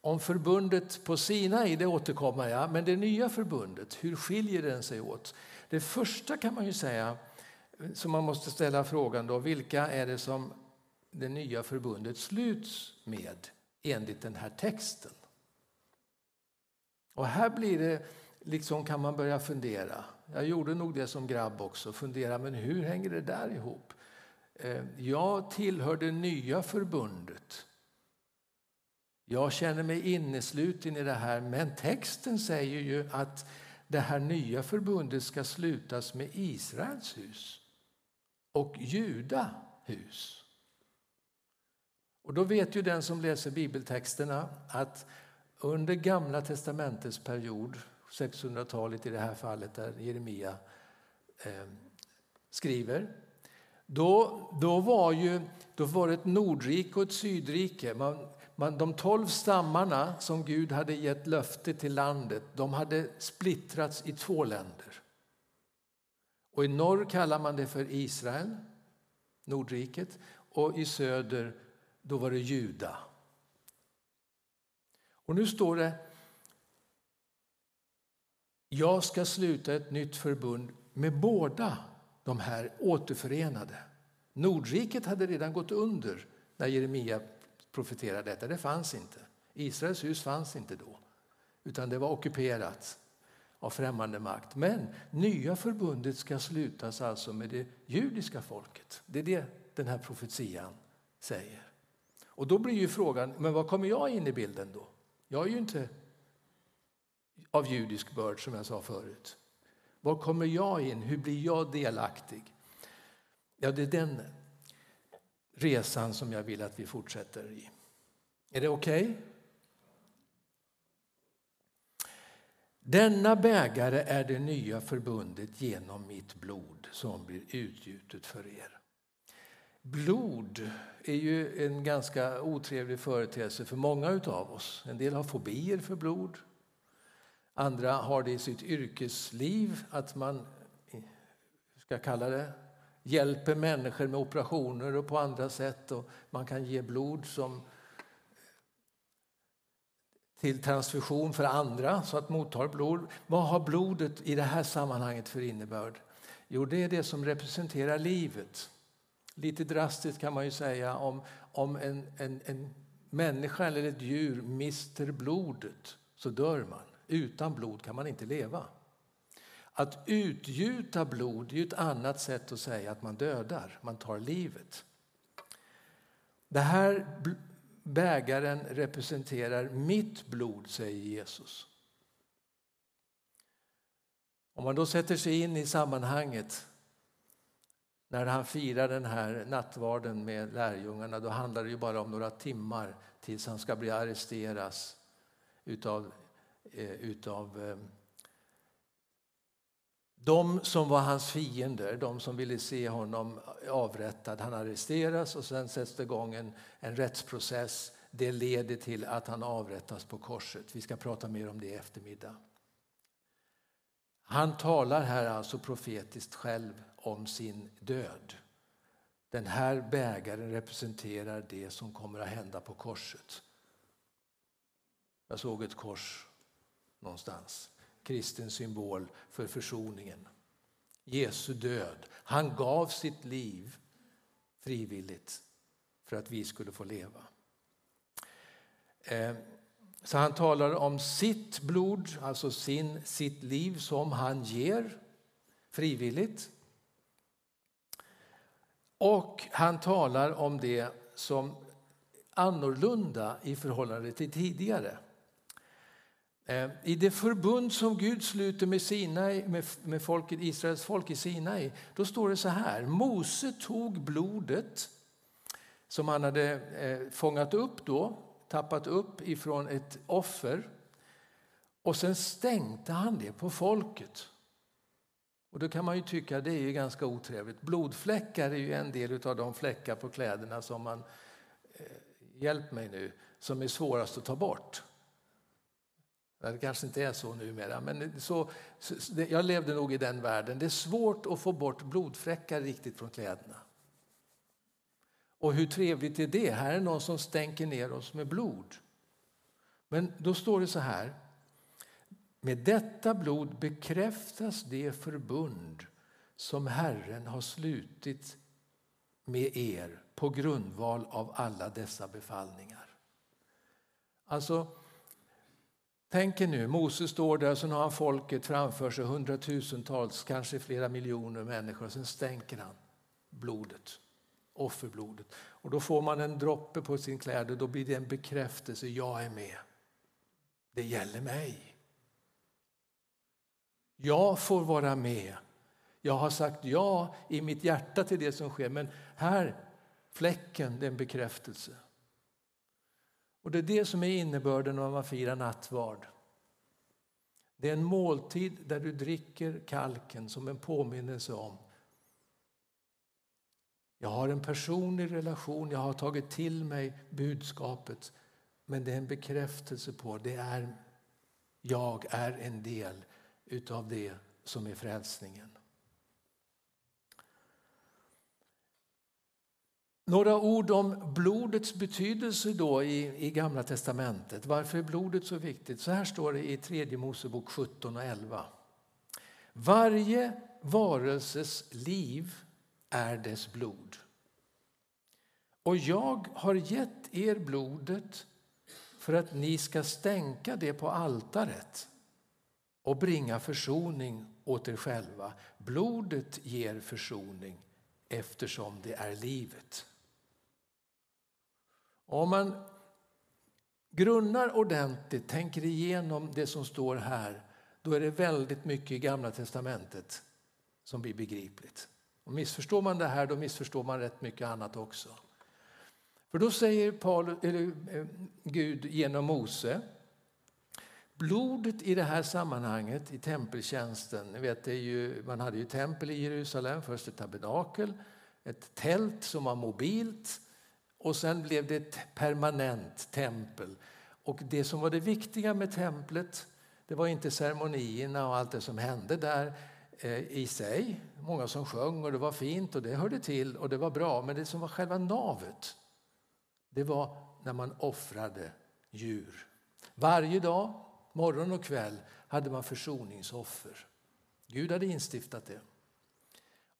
Om 0.00 0.20
förbundet 0.20 1.04
på 1.04 1.16
Sinai, 1.16 1.76
det 1.76 1.86
återkommer 1.86 2.48
jag, 2.48 2.72
men 2.72 2.84
det 2.84 2.96
nya 2.96 3.28
förbundet, 3.28 3.98
hur 4.00 4.16
skiljer 4.16 4.62
den 4.62 4.82
sig 4.82 5.00
åt? 5.00 5.34
Det 5.68 5.80
första 5.80 6.36
kan 6.36 6.54
man 6.54 6.66
ju 6.66 6.72
säga, 6.72 7.16
som 7.94 8.10
man 8.10 8.24
måste 8.24 8.50
ställa 8.50 8.84
frågan 8.84 9.26
då, 9.26 9.38
vilka 9.38 9.88
är 9.88 10.06
det 10.06 10.18
som 10.18 10.52
det 11.10 11.28
nya 11.28 11.62
förbundet 11.62 12.18
sluts 12.18 12.92
med 13.04 13.48
enligt 13.82 14.20
den 14.20 14.34
här 14.34 14.50
texten? 14.50 15.12
Och 17.14 17.26
här 17.26 17.50
blir 17.50 17.78
det, 17.78 18.06
liksom 18.40 18.84
kan 18.84 19.00
man 19.00 19.16
börja 19.16 19.38
fundera. 19.38 20.04
Jag 20.32 20.46
gjorde 20.46 20.74
nog 20.74 20.94
det 20.94 21.06
som 21.06 21.26
grabb 21.26 21.60
också, 21.60 21.92
fundera 21.92 22.38
men 22.38 22.54
hur 22.54 22.82
hänger 22.82 23.10
det 23.10 23.20
där 23.20 23.50
ihop? 23.50 23.92
Eh, 24.54 24.84
jag 24.98 25.50
tillhör 25.50 25.96
det 25.96 26.12
nya 26.12 26.62
förbundet. 26.62 27.66
Jag 29.24 29.52
känner 29.52 29.82
mig 29.82 30.12
innesluten 30.12 30.96
i 30.96 31.02
det 31.02 31.12
här, 31.12 31.40
men 31.40 31.76
texten 31.76 32.38
säger 32.38 32.80
ju 32.80 33.08
att 33.12 33.46
det 33.88 34.00
här 34.00 34.18
nya 34.18 34.62
förbundet 34.62 35.22
ska 35.22 35.44
slutas 35.44 36.14
med 36.14 36.30
Israels 36.32 37.18
hus 37.18 37.60
och 38.52 38.76
Juda 38.78 39.50
hus. 39.84 40.44
Och 42.22 42.34
då 42.34 42.44
vet 42.44 42.76
ju 42.76 42.82
den 42.82 43.02
som 43.02 43.20
läser 43.20 43.50
bibeltexterna 43.50 44.48
att 44.68 45.06
under 45.60 45.94
Gamla 45.94 46.42
testamentets 46.42 47.18
period, 47.18 47.78
600-talet 48.12 49.06
i 49.06 49.10
det 49.10 49.18
här 49.18 49.34
fallet 49.34 49.74
där 49.74 49.92
Jeremia 49.98 50.56
eh, 51.44 51.64
skriver, 52.50 53.16
då, 53.86 54.48
då, 54.60 54.80
var 54.80 55.12
ju, 55.12 55.40
då 55.74 55.84
var 55.84 56.08
det 56.08 56.14
ett 56.14 56.24
nordrike 56.24 56.94
och 56.94 57.02
ett 57.02 57.12
sydrike. 57.12 57.94
Man, 57.94 58.28
man, 58.56 58.78
de 58.78 58.94
tolv 58.94 59.26
stammarna 59.26 60.18
som 60.20 60.44
Gud 60.44 60.72
hade 60.72 60.94
gett 60.94 61.26
löfte 61.26 61.74
till 61.74 61.94
landet 61.94 62.42
de 62.54 62.72
hade 62.72 63.10
splittrats 63.18 64.02
i 64.06 64.12
två 64.12 64.44
länder. 64.44 65.02
Och 66.54 66.64
I 66.64 66.68
norr 66.68 67.10
kallar 67.10 67.38
man 67.38 67.56
det 67.56 67.66
för 67.66 67.90
Israel, 67.90 68.56
Nordriket, 69.44 70.18
och 70.32 70.78
i 70.78 70.84
söder 70.84 71.54
då 72.02 72.18
var 72.18 72.30
det 72.30 72.38
Juda. 72.38 72.96
Och 75.26 75.34
nu 75.34 75.46
står 75.46 75.76
det 75.76 75.92
jag 78.74 79.04
ska 79.04 79.24
sluta 79.24 79.74
ett 79.74 79.90
nytt 79.90 80.16
förbund 80.16 80.72
med 80.92 81.20
båda 81.20 81.78
de 82.24 82.40
här 82.40 82.72
återförenade. 82.78 83.76
Nordriket 84.32 85.06
hade 85.06 85.26
redan 85.26 85.52
gått 85.52 85.70
under 85.70 86.26
när 86.56 86.66
Jeremia 86.66 87.20
profeterade 87.72 88.30
detta. 88.30 88.46
Det 88.46 88.58
fanns 88.58 88.94
inte. 88.94 89.18
Israels 89.54 90.04
hus 90.04 90.22
fanns 90.22 90.56
inte 90.56 90.76
då, 90.76 90.98
utan 91.64 91.88
det 91.88 91.98
var 91.98 92.10
ockuperat 92.10 92.98
av 93.58 93.70
främmande 93.70 94.18
makt. 94.18 94.56
Men 94.56 94.86
nya 95.10 95.56
förbundet 95.56 96.18
ska 96.18 96.38
slutas 96.38 97.00
alltså 97.00 97.32
med 97.32 97.50
det 97.50 97.66
judiska 97.86 98.42
folket. 98.42 99.02
Det 99.06 99.18
är 99.18 99.22
det 99.22 99.44
den 99.74 99.86
här 99.86 99.98
profetian 99.98 100.74
säger. 101.20 101.62
Och 102.26 102.46
då 102.46 102.58
blir 102.58 102.74
ju 102.74 102.88
frågan, 102.88 103.34
men 103.38 103.52
var 103.52 103.64
kommer 103.64 103.88
jag 103.88 104.10
in 104.10 104.26
i 104.26 104.32
bilden 104.32 104.72
då? 104.72 104.88
Jag 105.28 105.46
är 105.46 105.50
ju 105.50 105.58
inte 105.58 105.88
av 107.54 107.72
judisk 107.72 108.14
börd 108.14 108.44
som 108.44 108.54
jag 108.54 108.66
sa 108.66 108.82
förut. 108.82 109.36
Var 110.00 110.16
kommer 110.16 110.46
jag 110.46 110.80
in? 110.80 111.02
Hur 111.02 111.16
blir 111.16 111.40
jag 111.40 111.72
delaktig? 111.72 112.42
Ja, 113.56 113.72
det 113.72 113.82
är 113.82 113.86
den 113.86 114.22
resan 115.54 116.14
som 116.14 116.32
jag 116.32 116.42
vill 116.42 116.62
att 116.62 116.78
vi 116.78 116.86
fortsätter 116.86 117.50
i. 117.50 117.70
Är 118.50 118.60
det 118.60 118.68
okej? 118.68 119.02
Okay? 119.02 119.14
Denna 122.80 123.36
bägare 123.36 124.00
är 124.00 124.24
det 124.24 124.38
nya 124.38 124.80
förbundet 124.80 125.60
genom 125.60 126.06
mitt 126.06 126.34
blod 126.34 126.88
som 126.92 127.26
blir 127.26 127.42
utgjutet 127.50 128.26
för 128.26 128.46
er. 128.46 128.78
Blod 129.82 130.70
är 131.04 131.14
ju 131.14 131.66
en 131.66 131.84
ganska 131.84 132.42
otrevlig 132.42 133.00
företeelse 133.00 133.64
för 133.64 133.76
många 133.76 134.20
av 134.26 134.52
oss. 134.52 134.84
En 134.86 134.98
del 134.98 135.14
har 135.14 135.24
fobier 135.24 135.78
för 135.78 135.96
blod. 135.96 136.38
Andra 137.54 137.92
har 137.92 138.22
det 138.22 138.30
i 138.30 138.38
sitt 138.38 138.62
yrkesliv 138.62 139.84
att 139.90 140.14
man, 140.14 140.46
eh, 140.90 141.00
ska 141.78 141.98
kalla 141.98 142.28
det, 142.28 142.52
hjälper 143.02 143.54
människor 143.54 144.06
med 144.06 144.20
operationer 144.20 144.96
och 144.96 145.06
på 145.06 145.18
andra 145.18 145.48
sätt. 145.48 145.92
Och 145.92 146.10
man 146.30 146.46
kan 146.46 146.64
ge 146.64 146.82
blod 146.82 147.26
som 147.26 147.62
till 150.40 150.62
transfusion 150.62 151.32
för 151.32 151.44
andra 151.44 152.02
så 152.02 152.16
att 152.16 152.28
mottar 152.28 152.68
blod. 152.68 153.06
Vad 153.26 153.48
har 153.48 153.60
blodet 153.60 154.20
i 154.22 154.34
det 154.34 154.42
här 154.42 154.62
sammanhanget 154.62 155.28
för 155.28 155.40
innebörd? 155.40 156.00
Jo, 156.48 156.64
det 156.64 156.82
är 156.82 156.88
det 156.88 157.02
som 157.02 157.24
representerar 157.24 157.98
livet. 157.98 158.70
Lite 159.34 159.64
drastiskt 159.64 160.20
kan 160.20 160.32
man 160.32 160.44
ju 160.44 160.50
säga 160.50 160.96
om, 160.96 161.22
om 161.52 161.76
en, 161.76 162.06
en, 162.18 162.40
en 162.44 162.74
människa 163.10 163.64
eller 163.64 163.84
ett 163.84 164.02
djur 164.02 164.42
mister 164.42 165.12
blodet 165.12 165.96
så 166.16 166.30
dör 166.30 166.64
man. 166.70 166.91
Utan 167.12 167.54
blod 167.54 167.82
kan 167.82 167.96
man 167.96 168.06
inte 168.06 168.26
leva. 168.26 168.66
Att 169.72 169.98
utgjuta 170.06 171.04
blod 171.04 171.52
är 171.52 171.66
ett 171.66 171.72
annat 171.72 172.20
sätt 172.20 172.52
att 172.52 172.60
säga 172.60 172.92
att 172.92 173.02
man 173.02 173.14
dödar, 173.14 173.78
man 173.82 173.96
tar 173.96 174.18
livet. 174.18 174.84
Det 176.48 176.60
här 176.60 177.20
bägaren 177.82 178.60
representerar 178.60 179.68
mitt 179.68 180.26
blod, 180.26 180.70
säger 180.70 180.98
Jesus. 180.98 181.66
Om 184.54 184.64
man 184.64 184.74
då 184.74 184.86
sätter 184.86 185.16
sig 185.16 185.40
in 185.40 185.56
i 185.56 185.66
sammanhanget 185.66 186.66
när 188.08 188.26
han 188.26 188.44
firar 188.44 188.88
den 188.88 189.04
här 189.04 189.44
nattvarden 189.48 190.24
med 190.24 190.54
lärjungarna 190.54 191.20
då 191.20 191.28
handlar 191.28 191.64
det 191.64 191.70
ju 191.70 191.76
bara 191.76 192.00
om 192.00 192.10
några 192.10 192.30
timmar 192.30 192.96
tills 193.20 193.46
han 193.46 193.58
ska 193.58 193.76
bli 193.76 193.90
arresterad 193.90 194.72
utav, 195.64 196.12
Eh, 196.64 196.90
utav 196.90 197.70
eh, 197.70 197.76
de 200.14 200.60
som 200.62 200.88
var 200.88 201.00
hans 201.00 201.30
fiender, 201.30 201.96
de 201.96 202.20
som 202.20 202.36
ville 202.36 202.58
se 202.58 202.88
honom 202.88 203.40
avrättad. 203.68 204.40
Han 204.40 204.54
arresteras 204.54 205.36
och 205.36 205.44
sen 205.44 205.68
sätts 205.68 205.96
det 205.96 206.02
igång 206.02 206.34
en, 206.34 206.52
en 206.80 206.96
rättsprocess. 206.96 207.92
Det 208.10 208.32
leder 208.32 208.76
till 208.76 209.04
att 209.04 209.28
han 209.28 209.42
avrättas 209.42 210.04
på 210.04 210.18
korset. 210.18 210.76
Vi 210.76 210.80
ska 210.80 210.96
prata 210.96 211.28
mer 211.28 211.48
om 211.48 211.60
det 211.60 211.66
i 211.66 211.74
eftermiddag. 211.74 212.36
Han 214.22 214.56
talar 214.56 215.02
här 215.02 215.26
alltså 215.26 215.58
profetiskt 215.58 216.34
själv 216.34 216.84
om 216.96 217.26
sin 217.26 217.70
död. 217.80 218.34
Den 219.30 219.46
här 219.46 219.88
bägaren 219.90 220.50
representerar 220.50 221.46
det 221.48 221.70
som 221.70 221.92
kommer 221.92 222.18
att 222.18 222.28
hända 222.28 222.60
på 222.60 222.74
korset. 222.74 223.42
Jag 225.28 225.40
såg 225.40 225.62
ett 225.62 225.74
kors 225.74 226.28
någonstans. 227.02 227.70
Kristens 228.02 228.54
symbol 228.54 229.06
för 229.30 229.46
försoningen. 229.46 230.28
Jesu 231.04 231.54
död. 231.54 232.06
Han 232.12 232.56
gav 232.56 232.86
sitt 232.86 233.24
liv 233.24 233.76
frivilligt 234.60 235.42
för 236.04 236.16
att 236.16 236.30
vi 236.30 236.44
skulle 236.44 236.72
få 236.72 236.84
leva. 236.84 237.22
Eh, 239.04 239.34
så 240.02 240.18
han 240.18 240.34
talar 240.34 240.74
om 240.74 240.98
sitt 240.98 241.60
blod, 241.60 242.08
alltså 242.22 242.50
sin, 242.50 243.02
sitt 243.04 243.42
liv 243.42 243.78
som 243.78 244.12
han 244.12 244.44
ger 244.44 244.98
frivilligt. 245.70 246.50
Och 248.98 249.42
han 249.52 249.80
talar 249.80 250.32
om 250.32 250.60
det 250.60 250.94
som 251.14 251.56
annorlunda 252.34 253.36
i 253.42 253.56
förhållande 253.56 254.12
till 254.12 254.30
tidigare. 254.30 254.98
Eh, 256.52 256.70
I 256.84 256.94
det 256.94 257.10
förbund 257.10 257.72
som 257.72 257.98
Gud 257.98 258.22
sluter 258.22 258.66
med, 258.66 258.82
Sinai, 258.82 259.48
med, 259.48 259.64
med 259.82 260.02
folket, 260.02 260.38
Israels 260.42 260.82
folk 260.82 261.10
i 261.10 261.16
Sinai, 261.16 261.72
då 261.94 262.04
står 262.04 262.28
det 262.28 262.36
så 262.36 262.48
här. 262.48 262.82
Mose 262.82 263.52
tog 263.52 264.00
blodet 264.00 264.88
som 265.88 266.08
han 266.08 266.24
hade 266.24 266.52
eh, 266.52 267.10
fångat 267.10 267.54
upp 267.54 267.86
då, 267.86 268.18
tappat 268.48 268.86
upp 268.86 269.28
ifrån 269.28 269.68
ett 269.68 269.98
offer 270.06 270.68
och 271.82 271.96
sen 271.96 272.14
stänkte 272.14 272.92
han 272.92 273.18
det 273.18 273.32
på 273.32 273.50
folket. 273.50 274.28
Och 275.50 275.58
då 275.58 275.68
kan 275.68 275.84
man 275.84 275.96
ju 275.96 276.02
tycka 276.02 276.40
det 276.40 276.52
är 276.52 276.72
ganska 276.72 277.06
otrevligt. 277.06 277.60
Blodfläckar 277.60 278.50
är 278.50 278.56
ju 278.56 278.72
en 278.72 278.92
del 278.92 279.26
av 279.26 279.36
de 279.36 279.54
fläckar 279.54 279.94
på 279.94 280.08
kläderna 280.08 280.62
som 280.62 280.82
man, 280.82 281.04
eh, 281.74 281.86
hjälp 282.34 282.72
mig 282.72 282.88
nu, 282.88 283.12
som 283.38 283.62
är 283.62 283.68
svårast 283.68 284.18
att 284.18 284.24
ta 284.24 284.36
bort. 284.36 284.82
Det 286.50 286.58
kanske 286.58 286.86
inte 286.86 287.02
är 287.02 287.12
så 287.12 287.34
numera, 287.34 287.80
men 287.80 288.20
så, 288.20 288.50
jag 289.28 289.44
levde 289.44 289.74
nog 289.74 289.92
i 289.92 289.98
den 289.98 290.22
världen. 290.22 290.58
Det 290.58 290.64
är 290.64 290.70
svårt 290.70 291.26
att 291.26 291.40
få 291.40 291.52
bort 291.52 291.82
blodfläckar 291.82 292.60
riktigt 292.60 292.98
från 292.98 293.10
kläderna. 293.10 293.56
Och 295.38 295.54
hur 295.54 295.66
trevligt 295.66 296.18
är 296.18 296.26
det? 296.26 296.50
Här 296.50 296.74
är 296.74 296.80
någon 296.80 297.00
som 297.00 297.18
stänker 297.18 297.66
ner 297.66 297.92
oss 297.92 298.14
med 298.14 298.28
blod. 298.28 298.74
Men 299.88 300.12
då 300.18 300.34
står 300.34 300.60
det 300.60 300.66
så 300.66 300.78
här. 300.78 301.14
Med 302.40 302.58
detta 302.58 303.14
blod 303.14 303.58
bekräftas 303.58 304.62
det 304.62 304.92
förbund 304.92 305.86
som 306.36 306.66
Herren 306.66 307.26
har 307.26 307.40
slutit 307.40 308.36
med 309.24 309.56
er 309.56 310.02
på 310.14 310.28
grundval 310.28 311.06
av 311.10 311.32
alla 311.34 311.68
dessa 311.68 312.08
befallningar. 312.08 312.96
Alltså, 314.26 314.66
Tänk 316.12 316.40
er 316.40 316.46
nu, 316.46 316.66
Moses 316.66 317.10
står 317.10 317.38
där 317.38 317.50
och 317.50 317.58
så 317.58 317.68
har 317.68 317.80
han 317.80 317.92
folket 317.92 318.46
framför 318.46 318.90
sig, 318.90 319.04
hundratusentals, 319.04 320.24
kanske 320.24 320.58
flera 320.58 320.88
miljoner 320.88 321.44
människor. 321.44 321.86
Och 321.86 321.92
sen 321.92 322.06
stänker 322.06 322.56
han 322.56 322.74
blodet, 323.30 324.00
offerblodet. 324.52 325.26
Och 325.34 325.70
då 325.70 325.80
får 325.80 326.02
man 326.02 326.20
en 326.20 326.38
droppe 326.38 326.82
på 326.82 326.98
sin 326.98 327.18
kläder, 327.18 327.56
då 327.56 327.66
blir 327.66 327.84
det 327.84 327.94
en 327.94 328.08
bekräftelse, 328.08 328.88
jag 328.88 329.24
är 329.24 329.30
med. 329.30 329.56
Det 330.72 330.82
gäller 330.82 331.20
mig. 331.20 331.76
Jag 333.96 334.38
får 334.38 334.64
vara 334.64 334.96
med. 334.96 335.34
Jag 336.00 336.14
har 336.14 336.30
sagt 336.30 336.64
ja 336.64 337.14
i 337.28 337.40
mitt 337.40 337.64
hjärta 337.64 338.04
till 338.04 338.20
det 338.20 338.32
som 338.32 338.50
sker, 338.50 338.68
men 338.68 338.88
här, 339.16 339.56
fläcken, 340.10 340.80
det 340.80 340.86
är 340.86 340.90
en 340.90 340.96
bekräftelse. 340.96 341.72
Och 343.42 343.50
det 343.50 343.58
är 343.58 343.62
det 343.62 343.84
som 343.84 344.02
är 344.02 344.08
innebörden 344.08 344.78
av 344.78 344.96
att 344.96 345.08
firar 345.08 345.36
nattvard. 345.36 346.06
Det 347.56 347.68
är 347.68 347.72
en 347.72 347.84
måltid 347.84 348.58
där 348.66 348.80
du 348.80 348.92
dricker 348.92 349.62
kalken 349.66 350.28
som 350.28 350.48
en 350.48 350.58
påminnelse 350.58 351.32
om 351.32 351.58
jag 354.02 354.08
har 354.08 354.28
en 354.28 354.42
personlig 354.42 355.12
relation, 355.12 355.70
jag 355.70 355.78
har 355.78 355.92
tagit 355.92 356.30
till 356.30 356.64
mig 356.64 356.92
budskapet 357.10 358.12
men 358.64 358.84
det 358.84 358.92
är 358.92 358.96
en 358.96 359.06
bekräftelse 359.06 359.92
på 359.92 360.18
det 360.18 360.34
är 360.34 360.76
jag 361.60 362.04
är 362.10 362.32
en 362.32 362.62
del 362.62 363.04
utav 363.44 363.88
det 363.88 364.14
som 364.44 364.66
är 364.66 364.74
frälsningen. 364.74 365.58
Några 370.12 370.36
ord 370.36 370.70
om 370.70 371.12
blodets 371.14 371.74
betydelse 371.74 372.52
då 372.52 372.82
i, 372.82 373.26
i 373.26 373.30
Gamla 373.30 373.62
testamentet. 373.62 374.46
Varför 374.46 374.78
är 374.78 374.82
blodet 374.82 375.26
så 375.26 375.36
viktigt? 375.36 375.80
Så 375.80 375.90
här 375.90 376.04
står 376.04 376.32
det 376.32 376.50
i 376.50 376.56
tredje 376.56 376.98
Mosebok 376.98 377.48
17 377.48 377.96
och 377.96 378.02
11. 378.02 378.44
Varje 379.52 380.32
varelses 380.60 381.64
liv 381.70 382.34
är 382.90 383.16
dess 383.16 383.52
blod. 383.52 383.96
Och 385.62 385.76
jag 385.76 386.28
har 386.34 386.54
gett 386.54 387.14
er 387.14 387.38
blodet 387.38 388.26
för 388.98 389.12
att 389.12 389.34
ni 389.34 389.58
ska 389.58 389.82
stänka 389.82 390.56
det 390.56 390.72
på 390.72 390.90
altaret 390.90 391.88
och 392.82 392.96
bringa 392.96 393.40
försoning 393.40 394.26
åt 394.44 394.68
er 394.68 394.76
själva. 394.76 395.32
Blodet 395.58 396.46
ger 396.46 396.80
försoning 396.80 397.58
eftersom 398.08 398.76
det 398.82 398.92
är 398.92 399.16
livet. 399.16 399.86
Om 402.12 402.30
man 402.30 402.54
grunnar 403.90 404.56
ordentligt, 404.56 405.28
tänker 405.28 405.64
igenom 405.64 406.32
det 406.34 406.46
som 406.46 406.64
står 406.64 406.96
här, 406.96 407.42
då 407.82 407.92
är 407.92 408.00
det 408.00 408.10
väldigt 408.10 408.64
mycket 408.64 408.90
i 408.90 408.98
Gamla 408.98 409.30
testamentet 409.30 410.22
som 410.84 411.02
blir 411.02 411.14
begripligt. 411.14 411.88
Och 412.24 412.32
missförstår 412.32 412.82
man 412.82 412.98
det 412.98 413.06
här, 413.06 413.26
då 413.26 413.36
missförstår 413.36 413.82
man 413.82 413.98
rätt 413.98 414.20
mycket 414.20 414.48
annat 414.48 414.76
också. 414.76 415.08
För 416.30 416.38
då 416.38 416.50
säger 416.50 416.92
Paul, 416.92 417.36
eller, 417.42 417.96
eh, 417.96 418.06
Gud 418.44 418.84
genom 418.84 419.24
Mose 419.24 419.80
Blodet 421.14 421.82
i 421.82 421.94
det 421.94 422.02
här 422.02 422.22
sammanhanget, 422.22 423.12
i 423.12 423.18
tempeltjänsten, 423.18 424.32
ni 424.32 424.38
vet, 424.38 424.64
det 424.64 424.72
är 424.72 424.80
ju, 424.80 425.22
man 425.26 425.40
hade 425.40 425.58
ju 425.58 425.64
tempel 425.64 426.10
i 426.10 426.22
Jerusalem, 426.22 426.82
först 426.82 427.08
ett 427.08 427.16
tabernakel, 427.16 427.92
ett 428.44 428.74
tält 428.74 429.24
som 429.24 429.44
var 429.44 429.54
mobilt 429.54 430.40
och 431.02 431.16
sen 431.16 431.42
blev 431.42 431.66
det 431.66 431.76
ett 431.76 431.98
permanent 432.14 433.10
tempel. 433.10 433.76
Och 434.24 434.40
det 434.50 434.64
som 434.64 434.80
var 434.80 434.90
det 434.90 435.00
viktiga 435.00 435.54
med 435.54 435.72
templet, 435.72 436.46
det 436.86 436.94
var 436.94 437.06
inte 437.06 437.30
ceremonierna 437.30 438.28
och 438.28 438.36
allt 438.36 438.50
det 438.50 438.60
som 438.60 438.78
hände 438.78 439.16
där 439.16 439.52
eh, 439.98 440.18
i 440.18 440.46
sig. 440.46 441.00
Många 441.20 441.48
som 441.48 441.66
sjöng 441.66 442.04
och 442.04 442.12
det 442.12 442.18
var 442.18 442.32
fint 442.32 442.74
och 442.74 442.82
det 442.82 442.94
hörde 442.94 443.20
till 443.20 443.56
och 443.56 443.68
det 443.68 443.76
var 443.76 443.90
bra. 443.90 444.22
Men 444.22 444.36
det 444.36 444.44
som 444.44 444.60
var 444.60 444.68
själva 444.68 444.98
navet, 444.98 445.76
det 446.68 446.84
var 446.84 447.16
när 447.44 447.52
man 447.52 447.74
offrade 447.78 448.52
djur. 448.90 449.46
Varje 449.94 450.40
dag, 450.40 450.84
morgon 451.12 451.52
och 451.52 451.64
kväll, 451.64 451.96
hade 452.28 452.50
man 452.50 452.62
försoningsoffer. 452.62 453.86
Gud 454.46 454.72
hade 454.72 454.86
instiftat 454.86 455.46
det. 455.46 455.60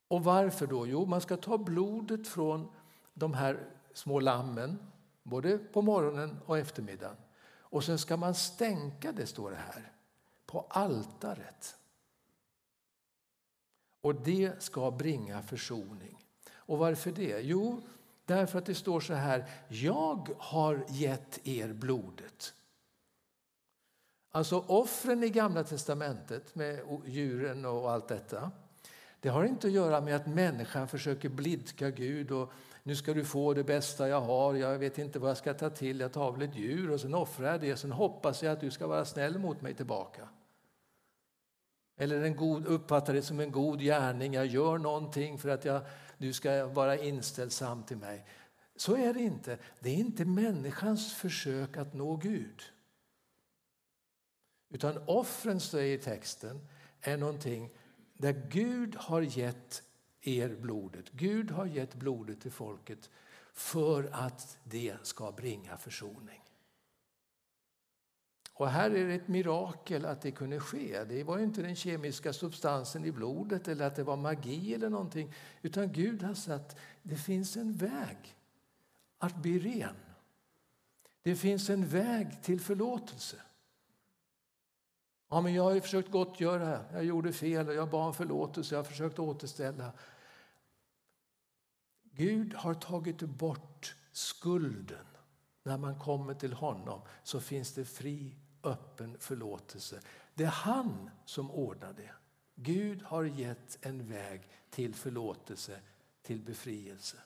Och 0.09 0.25
varför 0.25 0.67
då? 0.67 0.87
Jo, 0.87 1.07
man 1.07 1.21
ska 1.21 1.37
ta 1.37 1.59
blodet 1.59 2.29
från 2.29 2.73
de 3.15 3.35
här 3.35 3.69
små 3.95 4.21
lammen, 4.21 4.79
både 5.23 5.59
på 5.59 5.83
morgonen 5.83 6.39
och 6.47 6.59
eftermiddagen. 6.59 7.17
Och 7.73 7.85
sen 7.85 7.99
ska 7.99 8.17
man 8.17 8.35
stänka 8.35 9.13
det, 9.13 9.27
står 9.27 9.51
det 9.51 9.57
här, 9.57 9.93
på 10.47 10.67
altaret. 10.69 11.77
Och 14.01 14.15
det 14.15 14.63
ska 14.63 14.91
bringa 14.91 15.43
försoning. 15.43 16.19
Och 16.53 16.79
varför 16.79 17.13
det? 17.13 17.41
Jo, 17.41 17.83
därför 18.25 18.59
att 18.59 18.67
det 18.67 18.75
står 18.75 19.01
så 19.01 19.15
här, 19.15 19.51
jag 19.69 20.29
har 20.39 20.85
gett 20.89 21.47
er 21.47 21.73
blodet. 21.73 22.55
Alltså 24.31 24.65
offren 24.67 25.23
i 25.23 25.29
Gamla 25.29 25.65
testamentet 25.65 26.55
med 26.55 27.01
djuren 27.07 27.65
och 27.65 27.91
allt 27.91 28.09
detta. 28.09 28.51
Det 29.21 29.29
har 29.29 29.45
inte 29.45 29.67
att 29.67 29.73
göra 29.73 30.01
med 30.01 30.17
att 30.17 30.27
människan 30.27 30.89
försöker 30.89 31.29
blidka 31.29 31.91
Gud 31.91 32.31
och 32.31 32.53
nu 32.83 32.97
ska 32.97 33.15
du 33.15 33.25
få 33.25 33.55
det 33.55 33.65
bästa 33.65 34.09
jag 34.09 34.21
har, 34.21 34.55
jag 34.55 34.79
vet 34.79 34.99
inte 34.99 35.19
vad 35.19 35.31
jag 35.31 35.37
ska 35.37 35.55
ta 35.55 35.71
till, 35.71 36.01
jag 36.01 36.13
tar 36.13 36.33
väl 36.33 36.43
ett 36.43 36.57
djur 36.57 36.91
och 36.91 37.01
sen 37.01 37.15
offrar 37.15 37.51
jag 37.51 37.61
det, 37.61 37.77
sen 37.77 37.93
hoppas 37.93 38.43
jag 38.43 38.53
att 38.53 38.61
du 38.61 38.71
ska 38.71 38.87
vara 38.87 39.05
snäll 39.05 39.39
mot 39.39 39.61
mig 39.61 39.75
tillbaka. 39.75 40.29
Eller 41.97 42.23
en 42.23 42.37
god, 42.37 42.67
uppfattar 42.67 43.15
det 43.15 43.23
som 43.23 43.41
en 43.41 43.53
god 43.53 43.81
gärning, 43.81 44.35
jag 44.35 44.47
gör 44.47 44.79
någonting 44.79 45.39
för 45.39 45.49
att 45.49 45.65
jag, 45.65 45.83
du 46.19 46.33
ska 46.33 46.67
vara 46.67 46.97
inställsam 46.97 47.83
till 47.83 47.97
mig. 47.97 48.27
Så 48.77 48.97
är 48.97 49.15
det 49.15 49.21
inte. 49.21 49.59
Det 49.81 49.91
är 49.91 49.95
inte 49.95 50.25
människans 50.25 51.15
försök 51.15 51.77
att 51.77 51.95
nå 51.95 52.17
Gud. 52.17 52.63
Utan 54.71 54.99
offren, 55.07 55.61
säger 55.61 55.99
texten, 55.99 56.69
är 57.01 57.17
någonting 57.17 57.71
där 58.15 58.49
Gud 58.51 58.97
har 58.97 59.23
gett 59.23 59.83
er 60.23 60.57
blodet. 60.61 61.11
Gud 61.11 61.51
har 61.51 61.67
gett 61.67 61.95
blodet 61.95 62.41
till 62.41 62.53
folket 62.53 63.11
för 63.53 64.09
att 64.13 64.59
det 64.65 64.97
ska 65.03 65.33
bringa 65.33 65.77
försoning. 65.77 66.43
Och 68.55 68.69
här 68.69 68.91
är 68.91 69.07
det 69.07 69.15
ett 69.15 69.29
mirakel 69.29 70.07
att 70.07 70.21
det 70.21 70.31
kunde 70.31 70.61
ske. 70.61 71.05
Det 71.05 71.25
var 71.25 71.39
inte 71.39 71.63
den 71.63 71.77
kemiska 71.77 72.33
substansen 72.33 73.05
i 73.05 73.13
blodet 73.13 73.69
eller 73.69 73.87
att 73.87 73.97
det 73.97 74.05
var 74.05 74.17
magi 74.17 74.75
eller 74.75 74.91
någonting. 74.91 75.35
Utan 75.63 75.93
Gud 75.93 76.23
har 76.23 76.35
sagt 76.35 76.77
det 77.03 77.17
finns 77.17 77.57
en 77.57 77.73
väg 77.73 78.37
att 79.19 79.37
bli 79.37 79.59
ren. 79.59 79.97
Det 81.23 81.37
finns 81.37 81.71
en 81.71 81.87
väg 81.87 82.43
till 82.43 82.61
förlåtelse. 82.61 83.37
Ja, 85.29 85.41
men 85.41 85.55
jag 85.55 85.63
har 85.63 85.81
försökt 85.81 86.11
gottgöra, 86.11 86.85
jag 86.93 87.05
gjorde 87.05 87.33
fel 87.33 87.69
och 87.69 87.75
jag 87.75 87.91
bad 87.91 88.07
om 88.07 88.15
förlåtelse, 88.15 88.75
jag 88.75 88.79
har 88.79 88.91
försökt 88.91 89.19
återställa. 89.19 89.93
Gud 92.17 92.55
har 92.55 92.75
tagit 92.75 93.21
bort 93.21 93.95
skulden. 94.13 95.07
När 95.63 95.79
man 95.79 95.99
kommer 95.99 96.35
till 96.35 96.53
honom 96.53 97.01
så 97.23 97.41
finns 97.41 97.73
det 97.73 97.85
fri, 97.85 98.37
öppen 98.63 99.17
förlåtelse. 99.21 100.01
Det 100.35 100.45
är 100.45 100.49
han 100.49 101.11
som 101.25 101.51
ordnar 101.51 101.93
det. 101.93 102.11
Gud 102.55 103.03
har 103.03 103.25
gett 103.25 103.87
en 103.87 104.09
väg 104.09 104.49
till 104.71 104.95
förlåtelse, 104.95 105.81
till 106.23 106.41
befrielse. 106.41 107.17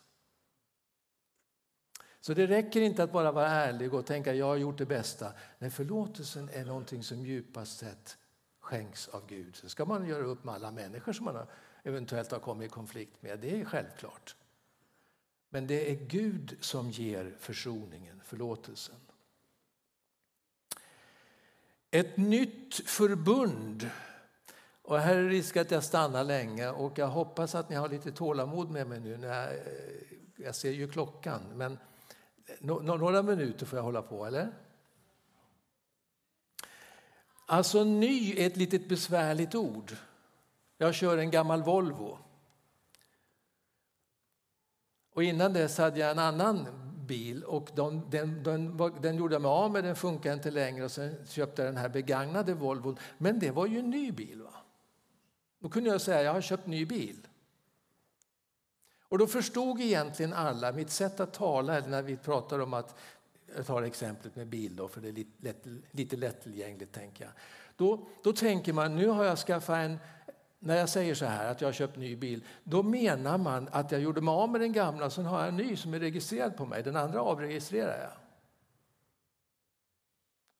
Så 2.20 2.34
det 2.34 2.46
räcker 2.46 2.80
inte 2.80 3.02
att 3.02 3.12
bara 3.12 3.32
vara 3.32 3.48
ärlig 3.48 3.94
och 3.94 4.06
tänka 4.06 4.34
jag 4.34 4.46
har 4.46 4.56
gjort 4.56 4.78
det 4.78 4.86
bästa. 4.86 5.32
Nej, 5.58 5.70
förlåtelsen 5.70 6.48
är 6.52 6.64
någonting 6.64 7.02
som 7.02 7.26
djupast 7.26 7.78
sett 7.78 8.18
skänks 8.60 9.08
av 9.08 9.26
Gud. 9.26 9.56
Sen 9.56 9.70
ska 9.70 9.84
man 9.84 10.06
göra 10.06 10.24
upp 10.24 10.44
med 10.44 10.54
alla 10.54 10.70
människor 10.70 11.12
som 11.12 11.24
man 11.24 11.46
eventuellt 11.82 12.30
har 12.30 12.38
kommit 12.38 12.66
i 12.66 12.70
konflikt 12.70 13.22
med. 13.22 13.38
Det 13.38 13.60
är 13.60 13.64
självklart. 13.64 14.36
Men 15.56 15.66
det 15.66 15.90
är 15.90 15.94
Gud 15.94 16.56
som 16.60 16.90
ger 16.90 17.34
försoningen, 17.38 18.20
förlåtelsen. 18.24 18.94
Ett 21.90 22.16
nytt 22.16 22.74
förbund. 22.74 23.90
Och 24.82 24.98
här 24.98 25.16
är 25.16 25.22
det 25.22 25.28
risk 25.28 25.56
att 25.56 25.70
jag 25.70 25.84
stannar 25.84 26.24
länge 26.24 26.70
och 26.70 26.98
jag 26.98 27.08
hoppas 27.08 27.54
att 27.54 27.70
ni 27.70 27.76
har 27.76 27.88
lite 27.88 28.12
tålamod 28.12 28.70
med 28.70 28.86
mig 28.86 29.00
nu. 29.00 29.16
När 29.16 29.28
jag, 29.28 29.54
eh, 29.54 29.62
jag 30.36 30.54
ser 30.54 30.70
ju 30.70 30.88
klockan, 30.88 31.42
men 31.54 31.78
eh, 32.46 32.66
några 32.82 33.22
minuter 33.22 33.66
får 33.66 33.76
jag 33.76 33.84
hålla 33.84 34.02
på, 34.02 34.26
eller? 34.26 34.52
Alltså 37.46 37.84
ny 37.84 38.32
är 38.36 38.46
ett 38.46 38.56
litet 38.56 38.88
besvärligt 38.88 39.54
ord. 39.54 39.96
Jag 40.78 40.94
kör 40.94 41.18
en 41.18 41.30
gammal 41.30 41.62
Volvo. 41.62 42.18
Och 45.16 45.22
innan 45.22 45.52
dess 45.52 45.78
hade 45.78 46.00
jag 46.00 46.10
en 46.10 46.18
annan 46.18 46.66
bil 47.06 47.44
och 47.44 47.70
de, 47.74 48.10
den, 48.10 48.42
den, 48.42 48.76
den, 49.00 49.16
gjorde 49.16 49.34
jag 49.34 49.42
mig 49.42 49.48
av 49.48 49.72
med, 49.72 49.84
den 49.84 49.96
funkar 49.96 50.32
inte 50.32 50.50
längre 50.50 50.84
och 50.84 50.90
sen 50.90 51.26
köpte 51.26 51.62
jag 51.62 51.68
den 51.68 51.76
här 51.76 51.88
begagnade 51.88 52.54
Volvo. 52.54 52.96
Men 53.18 53.38
det 53.38 53.50
var 53.50 53.66
ju 53.66 53.78
en 53.78 53.90
ny 53.90 54.12
bil. 54.12 54.42
Va? 54.42 54.54
Då 55.58 55.68
kunde 55.68 55.90
jag 55.90 56.00
säga 56.00 56.22
jag 56.22 56.32
har 56.32 56.40
köpt 56.40 56.66
ny 56.66 56.86
bil. 56.86 57.16
Och 59.08 59.18
då 59.18 59.26
förstod 59.26 59.80
egentligen 59.80 60.32
alla 60.32 60.72
mitt 60.72 60.90
sätt 60.90 61.20
att 61.20 61.34
tala 61.34 61.80
när 61.80 62.02
vi 62.02 62.16
pratar 62.16 62.58
om 62.58 62.74
att 62.74 62.94
jag 63.56 63.66
tar 63.66 63.82
exemplet 63.82 64.36
med 64.36 64.46
bil 64.46 64.76
då, 64.76 64.88
för 64.88 65.00
det 65.00 65.08
är 65.08 65.12
lite, 65.12 65.44
lätt, 65.44 65.66
lite 65.90 66.16
lättillgängligt 66.16 66.92
tänker 66.92 67.24
jag. 67.24 67.32
Då, 67.76 68.06
då 68.22 68.32
tänker 68.32 68.72
man 68.72 68.96
nu 68.96 69.08
har 69.08 69.24
jag 69.24 69.38
skaffat 69.38 69.76
en, 69.76 69.98
när 70.58 70.76
jag 70.76 70.88
säger 70.88 71.14
så 71.14 71.24
här 71.24 71.50
att 71.50 71.60
jag 71.60 71.68
har 71.68 71.72
köpt 71.72 71.96
ny 71.96 72.16
bil, 72.16 72.44
då 72.64 72.82
menar 72.82 73.38
man 73.38 73.68
att 73.72 73.92
jag 73.92 74.00
gjorde 74.00 74.20
mig 74.20 74.32
av 74.32 74.50
med 74.50 74.60
den 74.60 74.72
gamla, 74.72 75.10
sen 75.10 75.26
har 75.26 75.38
jag 75.40 75.48
en 75.48 75.56
ny 75.56 75.76
som 75.76 75.94
är 75.94 76.00
registrerad 76.00 76.56
på 76.56 76.66
mig. 76.66 76.82
Den 76.82 76.96
andra 76.96 77.22
avregistrerar 77.22 77.98
jag. 78.00 78.12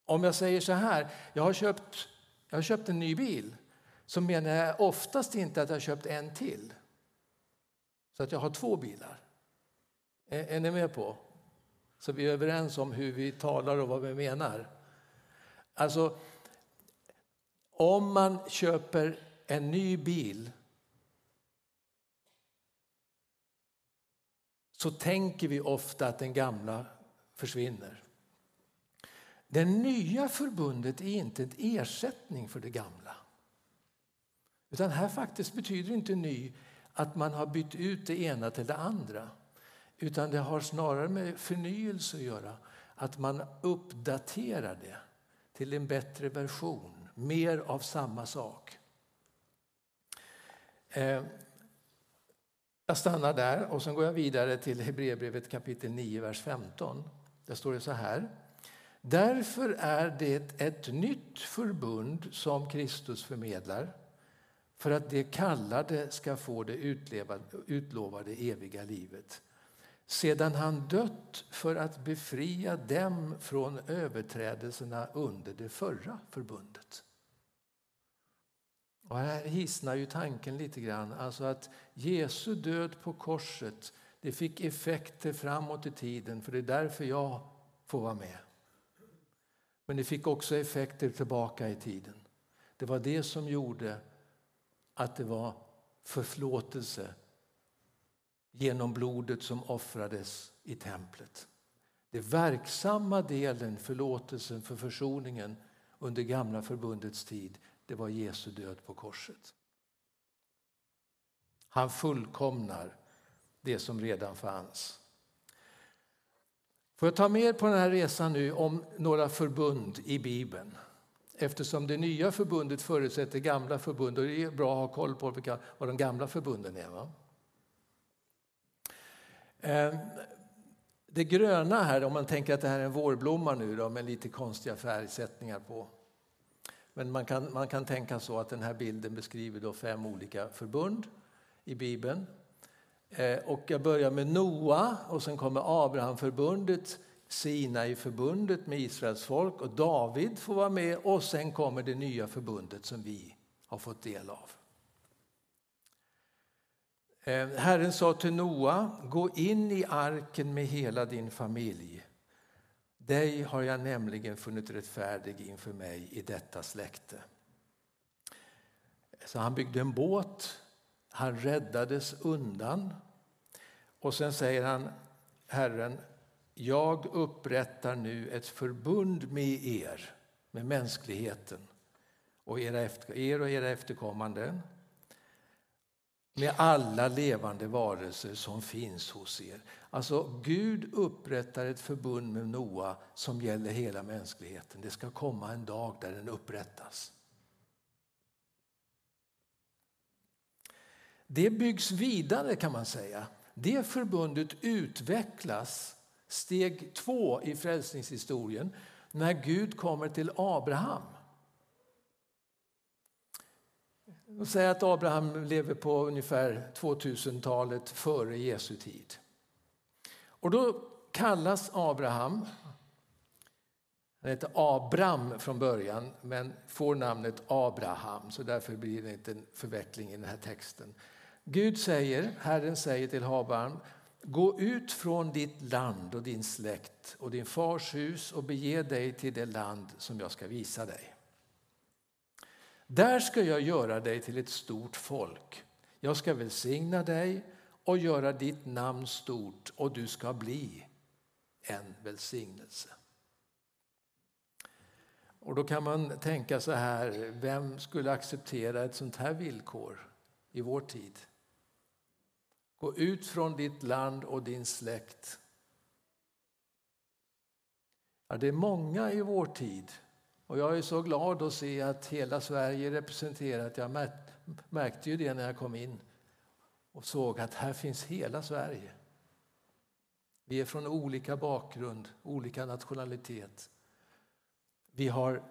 Om 0.04 0.24
jag 0.24 0.34
säger 0.34 0.60
så 0.60 0.72
här, 0.72 1.08
jag 1.32 1.42
har 1.42 1.52
köpt, 1.52 2.08
jag 2.50 2.56
har 2.56 2.62
köpt 2.62 2.88
en 2.88 2.98
ny 2.98 3.14
bil, 3.14 3.56
så 4.06 4.20
menar 4.20 4.50
jag 4.50 4.80
oftast 4.80 5.34
inte 5.34 5.62
att 5.62 5.68
jag 5.68 5.74
har 5.76 5.80
köpt 5.80 6.06
en 6.06 6.34
till. 6.34 6.72
Så 8.16 8.22
att 8.22 8.32
jag 8.32 8.38
har 8.38 8.50
två 8.50 8.76
bilar. 8.76 9.20
Är, 10.28 10.44
är 10.44 10.60
ni 10.60 10.70
med 10.70 10.94
på? 10.94 11.16
Så 11.98 12.12
vi 12.12 12.26
är 12.26 12.32
överens 12.32 12.78
om 12.78 12.92
hur 12.92 13.12
vi 13.12 13.32
talar 13.32 13.76
och 13.76 13.88
vad 13.88 14.02
vi 14.02 14.14
menar. 14.14 14.66
Alltså, 15.74 16.18
om 17.72 18.12
man 18.12 18.38
köper 18.48 19.25
en 19.46 19.70
ny 19.70 19.96
bil 19.96 20.50
så 24.76 24.90
tänker 24.90 25.48
vi 25.48 25.60
ofta 25.60 26.08
att 26.08 26.18
den 26.18 26.32
gamla 26.32 26.86
försvinner. 27.34 28.02
Det 29.48 29.64
nya 29.64 30.28
förbundet 30.28 31.00
är 31.00 31.14
inte 31.14 31.42
en 31.42 31.52
ersättning 31.58 32.48
för 32.48 32.60
det 32.60 32.70
gamla. 32.70 33.16
Utan 34.70 34.90
här 34.90 35.08
faktiskt 35.08 35.52
betyder 35.52 35.94
inte 35.94 36.14
ny 36.14 36.52
att 36.92 37.16
man 37.16 37.32
har 37.32 37.46
bytt 37.46 37.74
ut 37.74 38.06
det 38.06 38.20
ena 38.20 38.50
till 38.50 38.66
det 38.66 38.76
andra. 38.76 39.30
Utan 39.98 40.30
det 40.30 40.38
har 40.38 40.60
snarare 40.60 41.08
med 41.08 41.38
förnyelse 41.38 42.16
att 42.16 42.22
göra. 42.22 42.56
Att 42.94 43.18
man 43.18 43.42
uppdaterar 43.62 44.78
det 44.82 44.96
till 45.52 45.72
en 45.72 45.86
bättre 45.86 46.28
version. 46.28 47.08
Mer 47.14 47.58
av 47.58 47.78
samma 47.78 48.26
sak. 48.26 48.78
Eh, 50.96 51.22
jag 52.86 52.96
stannar 52.96 53.32
där 53.32 53.64
och 53.64 53.82
sen 53.82 53.94
går 53.94 54.04
jag 54.04 54.12
vidare 54.12 54.56
till 54.56 54.80
Hebreerbrevet 54.80 55.50
kapitel 55.50 55.90
9, 55.90 56.20
vers 56.20 56.42
15. 56.42 57.08
Där 57.46 57.54
står 57.54 57.72
det 57.72 57.80
så 57.80 57.92
här. 57.92 58.28
Därför 59.00 59.76
är 59.78 60.16
det 60.18 60.60
ett 60.60 60.88
nytt 60.88 61.38
förbund 61.38 62.28
som 62.32 62.70
Kristus 62.70 63.24
förmedlar 63.24 63.92
för 64.78 64.90
att 64.90 65.10
de 65.10 65.24
kallade 65.24 66.10
ska 66.10 66.36
få 66.36 66.64
det 66.64 66.76
utlovade 67.66 68.32
eviga 68.32 68.82
livet 68.82 69.42
sedan 70.06 70.54
han 70.54 70.88
dött 70.88 71.44
för 71.50 71.76
att 71.76 72.04
befria 72.04 72.76
dem 72.76 73.34
från 73.40 73.78
överträdelserna 73.86 75.06
under 75.06 75.52
det 75.52 75.68
förra 75.68 76.18
förbundet. 76.30 77.02
Och 79.08 79.18
här 79.18 79.44
hisnar 79.44 79.94
ju 79.94 80.06
tanken 80.06 80.58
lite 80.58 80.80
grann. 80.80 81.12
Alltså 81.12 81.44
att 81.44 81.70
Jesu 81.94 82.54
död 82.54 82.96
på 83.02 83.12
korset 83.12 83.92
det 84.20 84.32
fick 84.32 84.60
effekter 84.60 85.32
framåt 85.32 85.86
i 85.86 85.90
tiden, 85.90 86.42
för 86.42 86.52
det 86.52 86.58
är 86.58 86.62
därför 86.62 87.04
jag 87.04 87.40
får 87.84 88.00
vara 88.00 88.14
med. 88.14 88.38
Men 89.86 89.96
det 89.96 90.04
fick 90.04 90.26
också 90.26 90.56
effekter 90.56 91.10
tillbaka 91.10 91.68
i 91.68 91.74
tiden. 91.74 92.14
Det 92.76 92.86
var 92.86 92.98
det 92.98 93.22
som 93.22 93.48
gjorde 93.48 94.00
att 94.94 95.16
det 95.16 95.24
var 95.24 95.54
förlåtelse 96.04 97.14
genom 98.50 98.92
blodet 98.92 99.42
som 99.42 99.62
offrades 99.64 100.52
i 100.62 100.74
templet. 100.74 101.48
Den 102.10 102.22
verksamma 102.22 103.22
delen, 103.22 103.76
förlåtelsen 103.76 104.62
för 104.62 104.76
försoningen 104.76 105.56
under 105.98 106.22
gamla 106.22 106.62
förbundets 106.62 107.24
tid, 107.24 107.58
det 107.86 107.94
var 107.94 108.08
Jesu 108.08 108.50
död 108.50 108.86
på 108.86 108.94
korset. 108.94 109.54
Han 111.68 111.90
fullkomnar 111.90 112.96
det 113.60 113.78
som 113.78 114.00
redan 114.00 114.36
fanns. 114.36 115.00
Får 116.96 117.06
jag 117.06 117.16
ta 117.16 117.28
med 117.28 117.58
på 117.58 117.66
den 117.66 117.78
här 117.78 117.90
resan 117.90 118.32
nu 118.32 118.52
om 118.52 118.84
några 118.96 119.28
förbund 119.28 119.98
i 120.04 120.18
Bibeln? 120.18 120.76
Eftersom 121.38 121.86
det 121.86 121.96
nya 121.96 122.32
förbundet 122.32 122.82
förutsätter 122.82 123.38
gamla 123.38 123.78
förbund 123.78 124.18
och 124.18 124.24
det 124.24 124.42
är 124.42 124.50
bra 124.50 124.72
att 124.72 124.88
ha 124.88 124.94
koll 124.94 125.14
på 125.14 125.30
vilka, 125.30 125.58
vad 125.78 125.88
de 125.88 125.96
gamla 125.96 126.26
förbunden 126.26 126.76
är. 126.76 126.88
Va? 126.88 127.12
Eh, 129.60 129.96
det 131.06 131.24
gröna 131.24 131.82
här, 131.82 132.04
om 132.04 132.12
man 132.12 132.26
tänker 132.26 132.54
att 132.54 132.60
det 132.60 132.68
här 132.68 132.78
är 132.78 132.84
en 132.84 132.92
vårblomma 132.92 133.54
nu 133.54 133.76
då, 133.76 133.88
med 133.88 134.04
lite 134.04 134.28
konstiga 134.28 134.76
färgsättningar 134.76 135.60
på. 135.60 135.88
Men 136.98 137.10
man 137.10 137.24
kan, 137.24 137.52
man 137.52 137.68
kan 137.68 137.84
tänka 137.84 138.20
så 138.20 138.38
att 138.38 138.48
den 138.48 138.62
här 138.62 138.74
bilden 138.74 139.14
beskriver 139.14 139.60
då 139.60 139.72
fem 139.72 140.06
olika 140.06 140.48
förbund 140.48 141.06
i 141.64 141.74
Bibeln. 141.74 142.26
Eh, 143.10 143.38
och 143.38 143.60
jag 143.66 143.82
börjar 143.82 144.10
med 144.10 144.26
Noa 144.26 144.96
och 145.08 145.22
sen 145.22 145.36
kommer 145.36 145.84
Abrahamförbundet, 145.84 146.98
Sinai-förbundet 147.28 148.66
med 148.66 148.80
Israels 148.80 149.24
folk 149.24 149.60
och 149.60 149.70
David 149.70 150.38
får 150.38 150.54
vara 150.54 150.68
med 150.68 150.98
och 150.98 151.22
sen 151.22 151.52
kommer 151.52 151.82
det 151.82 151.94
nya 151.94 152.26
förbundet 152.26 152.86
som 152.86 153.02
vi 153.02 153.36
har 153.66 153.78
fått 153.78 154.02
del 154.02 154.30
av. 154.30 154.50
Eh, 157.24 157.48
Herren 157.48 157.92
sa 157.92 158.12
till 158.12 158.32
Noa, 158.32 158.90
gå 159.04 159.30
in 159.34 159.72
i 159.72 159.84
arken 159.88 160.54
med 160.54 160.66
hela 160.66 161.04
din 161.04 161.30
familj. 161.30 162.05
Dig 163.06 163.42
har 163.42 163.62
jag 163.62 163.80
nämligen 163.80 164.36
funnit 164.36 164.70
rättfärdig 164.70 165.40
inför 165.40 165.72
mig 165.72 166.08
i 166.10 166.22
detta 166.22 166.62
släkte. 166.62 167.16
Så 169.24 169.38
han 169.38 169.54
byggde 169.54 169.80
en 169.80 169.92
båt, 169.92 170.60
han 171.10 171.38
räddades 171.38 172.14
undan. 172.20 172.94
Och 174.00 174.14
sen 174.14 174.32
säger 174.32 174.64
han, 174.64 174.88
Herren, 175.46 176.00
jag 176.54 177.06
upprättar 177.06 177.96
nu 177.96 178.28
ett 178.28 178.46
förbund 178.46 179.32
med 179.32 179.64
er, 179.64 180.14
med 180.50 180.66
mänskligheten 180.66 181.68
och 182.44 182.60
era 182.60 182.80
efter, 182.80 183.14
er 183.14 183.40
och 183.40 183.50
era 183.50 183.68
efterkommande 183.68 184.60
med 186.38 186.54
alla 186.56 187.08
levande 187.08 187.66
varelser 187.66 188.34
som 188.34 188.62
finns 188.62 189.10
hos 189.10 189.40
er. 189.40 189.60
Alltså 189.90 190.40
Gud 190.44 190.94
upprättar 190.94 191.66
ett 191.66 191.80
förbund 191.80 192.32
med 192.32 192.48
Noa 192.48 192.96
som 193.14 193.40
gäller 193.40 193.70
hela 193.70 194.02
mänskligheten. 194.02 194.80
Det 194.80 194.90
ska 194.90 195.10
komma 195.10 195.52
en 195.52 195.64
dag 195.64 195.96
där 196.00 196.12
den 196.12 196.28
upprättas. 196.28 197.12
Det 201.26 201.50
byggs 201.50 201.90
vidare 201.90 202.56
kan 202.56 202.72
man 202.72 202.84
säga. 202.84 203.26
Det 203.54 203.86
förbundet 203.86 204.54
utvecklas 204.60 205.96
steg 206.28 206.94
två 206.94 207.42
i 207.42 207.56
frälsningshistorien 207.56 208.76
när 209.10 209.32
Gud 209.32 209.76
kommer 209.76 210.08
till 210.08 210.30
Abraham. 210.36 211.02
Säg 214.46 214.66
att 214.66 214.82
Abraham 214.82 215.44
lever 215.44 215.74
på 215.74 216.06
ungefär 216.06 216.72
2000-talet 216.74 217.90
före 217.90 218.38
Jesu 218.38 218.76
tid. 218.76 219.14
Och 220.26 220.50
då 220.50 220.82
kallas 221.10 221.70
Abraham, 221.72 222.46
han 224.22 224.30
heter 224.30 224.50
Abram 224.54 225.38
från 225.38 225.58
början 225.58 226.10
men 226.20 226.52
får 226.68 226.94
namnet 226.94 227.42
Abraham 227.46 228.30
så 228.30 228.42
därför 228.42 228.76
blir 228.76 229.02
det 229.02 229.12
inte 229.12 229.30
en 229.30 229.46
förveckling 229.54 230.08
i 230.08 230.16
den 230.16 230.24
här 230.24 230.36
texten. 230.36 230.94
Gud 231.44 231.78
säger, 231.78 232.34
Herren 232.40 232.76
säger 232.76 233.08
till 233.08 233.24
Abraham, 233.24 233.78
gå 234.22 234.60
ut 234.60 234.92
från 234.92 235.32
ditt 235.32 235.62
land 235.62 236.14
och 236.14 236.22
din 236.22 236.44
släkt 236.44 237.16
och 237.18 237.30
din 237.30 237.46
fars 237.46 237.94
hus 237.94 238.32
och 238.32 238.44
bege 238.44 238.82
dig 238.82 239.12
till 239.12 239.34
det 239.34 239.46
land 239.46 239.86
som 239.98 240.20
jag 240.20 240.30
ska 240.30 240.46
visa 240.46 240.86
dig. 240.86 241.15
Där 242.86 243.20
ska 243.20 243.42
jag 243.42 243.60
göra 243.60 244.00
dig 244.00 244.20
till 244.22 244.38
ett 244.38 244.48
stort 244.48 244.96
folk. 244.96 245.64
Jag 246.00 246.16
ska 246.16 246.34
välsigna 246.34 247.02
dig 247.02 247.44
och 247.84 247.98
göra 247.98 248.32
ditt 248.32 248.66
namn 248.66 249.06
stort 249.06 249.72
och 249.76 249.92
du 249.92 250.06
ska 250.06 250.32
bli 250.32 250.86
en 251.62 251.94
välsignelse. 252.02 252.88
Och 255.38 255.54
då 255.54 255.64
kan 255.64 255.82
man 255.82 256.18
tänka 256.18 256.60
så 256.60 256.72
här, 256.72 257.10
vem 257.32 257.78
skulle 257.78 258.12
acceptera 258.12 258.84
ett 258.84 258.94
sånt 258.94 259.16
här 259.16 259.34
villkor 259.34 260.12
i 260.52 260.60
vår 260.60 260.80
tid? 260.80 261.18
Gå 262.78 262.96
ut 262.96 263.26
från 263.26 263.56
ditt 263.56 263.82
land 263.82 264.24
och 264.24 264.42
din 264.42 264.66
släkt. 264.66 265.38
Ja, 268.28 268.36
det 268.36 268.48
är 268.48 268.52
många 268.52 269.12
i 269.12 269.20
vår 269.20 269.46
tid 269.46 269.92
och 270.46 270.58
jag 270.58 270.78
är 270.78 270.82
så 270.82 271.02
glad 271.02 271.42
att 271.42 271.52
se 271.52 271.82
att 271.82 272.06
hela 272.06 272.40
Sverige 272.40 272.86
är 272.86 272.90
representerat. 272.90 273.76
Jag 273.76 274.08
märkte 274.68 275.10
ju 275.10 275.16
det 275.16 275.34
när 275.34 275.46
jag 275.46 275.56
kom 275.56 275.74
in 275.74 276.00
och 276.92 277.04
såg 277.04 277.40
att 277.40 277.54
här 277.54 277.72
finns 277.72 278.04
hela 278.04 278.42
Sverige. 278.42 278.90
Vi 280.44 280.60
är 280.60 280.64
från 280.64 280.86
olika 280.86 281.36
bakgrund, 281.36 282.08
olika 282.22 282.66
nationalitet. 282.66 283.70
Vi 284.92 285.08
har 285.08 285.42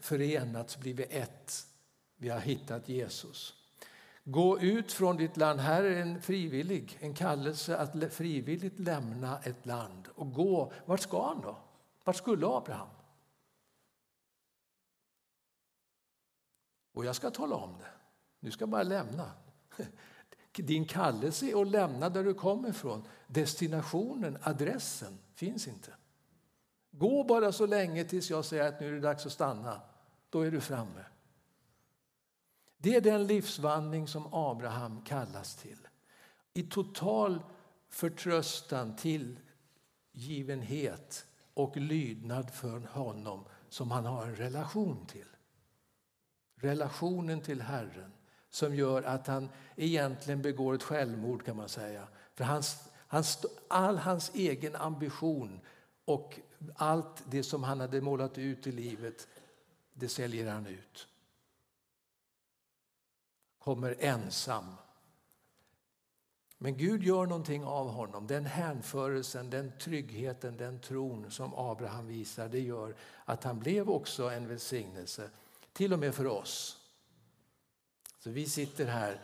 förenats, 0.00 0.76
blivit 0.76 1.12
ett. 1.12 1.66
Vi 2.16 2.28
har 2.28 2.40
hittat 2.40 2.88
Jesus. 2.88 3.54
Gå 4.24 4.60
ut 4.60 4.92
från 4.92 5.16
ditt 5.16 5.36
land. 5.36 5.60
Här 5.60 5.84
är 5.84 6.02
en 6.02 6.22
frivillig, 6.22 6.98
en 7.00 7.14
kallelse 7.14 7.76
att 7.76 8.12
frivilligt 8.12 8.78
lämna 8.78 9.38
ett 9.38 9.66
land 9.66 10.08
och 10.14 10.32
gå. 10.32 10.72
Vart 10.84 11.00
ska 11.00 11.26
han 11.26 11.40
då? 11.40 11.58
Vart 12.04 12.16
skulle 12.16 12.46
Abraham? 12.46 12.88
Och 16.96 17.04
jag 17.04 17.16
ska 17.16 17.30
tala 17.30 17.56
om 17.56 17.78
det. 17.78 17.90
Du 18.40 18.50
ska 18.50 18.66
bara 18.66 18.82
lämna. 18.82 19.30
Din 20.52 20.86
kallelse 20.86 21.46
är 21.46 21.62
att 21.62 21.68
lämna 21.68 22.08
där 22.08 22.24
du 22.24 22.34
kommer 22.34 22.68
ifrån. 22.68 23.08
Destinationen, 23.26 24.38
adressen, 24.42 25.18
finns 25.34 25.68
inte. 25.68 25.94
Gå 26.90 27.24
bara 27.24 27.52
så 27.52 27.66
länge 27.66 28.04
tills 28.04 28.30
jag 28.30 28.44
säger 28.44 28.68
att 28.68 28.80
nu 28.80 28.88
är 28.88 28.92
det 28.92 29.00
dags 29.00 29.26
att 29.26 29.32
stanna. 29.32 29.80
Då 30.30 30.40
är 30.40 30.50
du 30.50 30.60
framme. 30.60 31.04
Det 32.78 32.96
är 32.96 33.00
den 33.00 33.26
livsvandring 33.26 34.08
som 34.08 34.34
Abraham 34.34 35.02
kallas 35.02 35.56
till. 35.56 35.88
I 36.52 36.62
total 36.62 37.42
förtröstan, 37.88 38.96
tillgivenhet 40.12 41.26
och 41.54 41.76
lydnad 41.76 42.50
för 42.50 42.80
honom 42.80 43.44
som 43.68 43.90
han 43.90 44.04
har 44.04 44.26
en 44.26 44.36
relation 44.36 45.06
till. 45.06 45.35
Relationen 46.66 47.40
till 47.40 47.62
Herren 47.62 48.12
som 48.50 48.74
gör 48.74 49.02
att 49.02 49.26
han 49.26 49.48
egentligen 49.76 50.42
begår 50.42 50.74
ett 50.74 50.82
självmord 50.82 51.44
kan 51.44 51.56
man 51.56 51.68
säga. 51.68 52.08
För 52.34 52.44
hans, 52.44 52.88
hans, 52.92 53.46
all 53.68 53.98
hans 53.98 54.34
egen 54.34 54.76
ambition 54.76 55.60
och 56.04 56.40
allt 56.74 57.22
det 57.30 57.42
som 57.42 57.62
han 57.62 57.80
hade 57.80 58.00
målat 58.00 58.38
ut 58.38 58.66
i 58.66 58.72
livet, 58.72 59.28
det 59.92 60.08
säljer 60.08 60.52
han 60.52 60.66
ut. 60.66 61.08
Kommer 63.58 63.96
ensam. 63.98 64.74
Men 66.58 66.76
Gud 66.76 67.02
gör 67.02 67.26
någonting 67.26 67.64
av 67.64 67.90
honom. 67.90 68.26
Den 68.26 68.46
hänförelsen, 68.46 69.50
den 69.50 69.72
tryggheten, 69.78 70.56
den 70.56 70.80
tron 70.80 71.30
som 71.30 71.54
Abraham 71.54 72.06
visar, 72.06 72.48
det 72.48 72.60
gör 72.60 72.94
att 73.24 73.44
han 73.44 73.58
blev 73.58 73.90
också 73.90 74.30
en 74.30 74.48
välsignelse, 74.48 75.30
till 75.76 75.92
och 75.92 75.98
med 75.98 76.14
för 76.14 76.26
oss. 76.26 76.80
Så 78.18 78.30
vi 78.30 78.46
sitter 78.46 78.86
här 78.86 79.20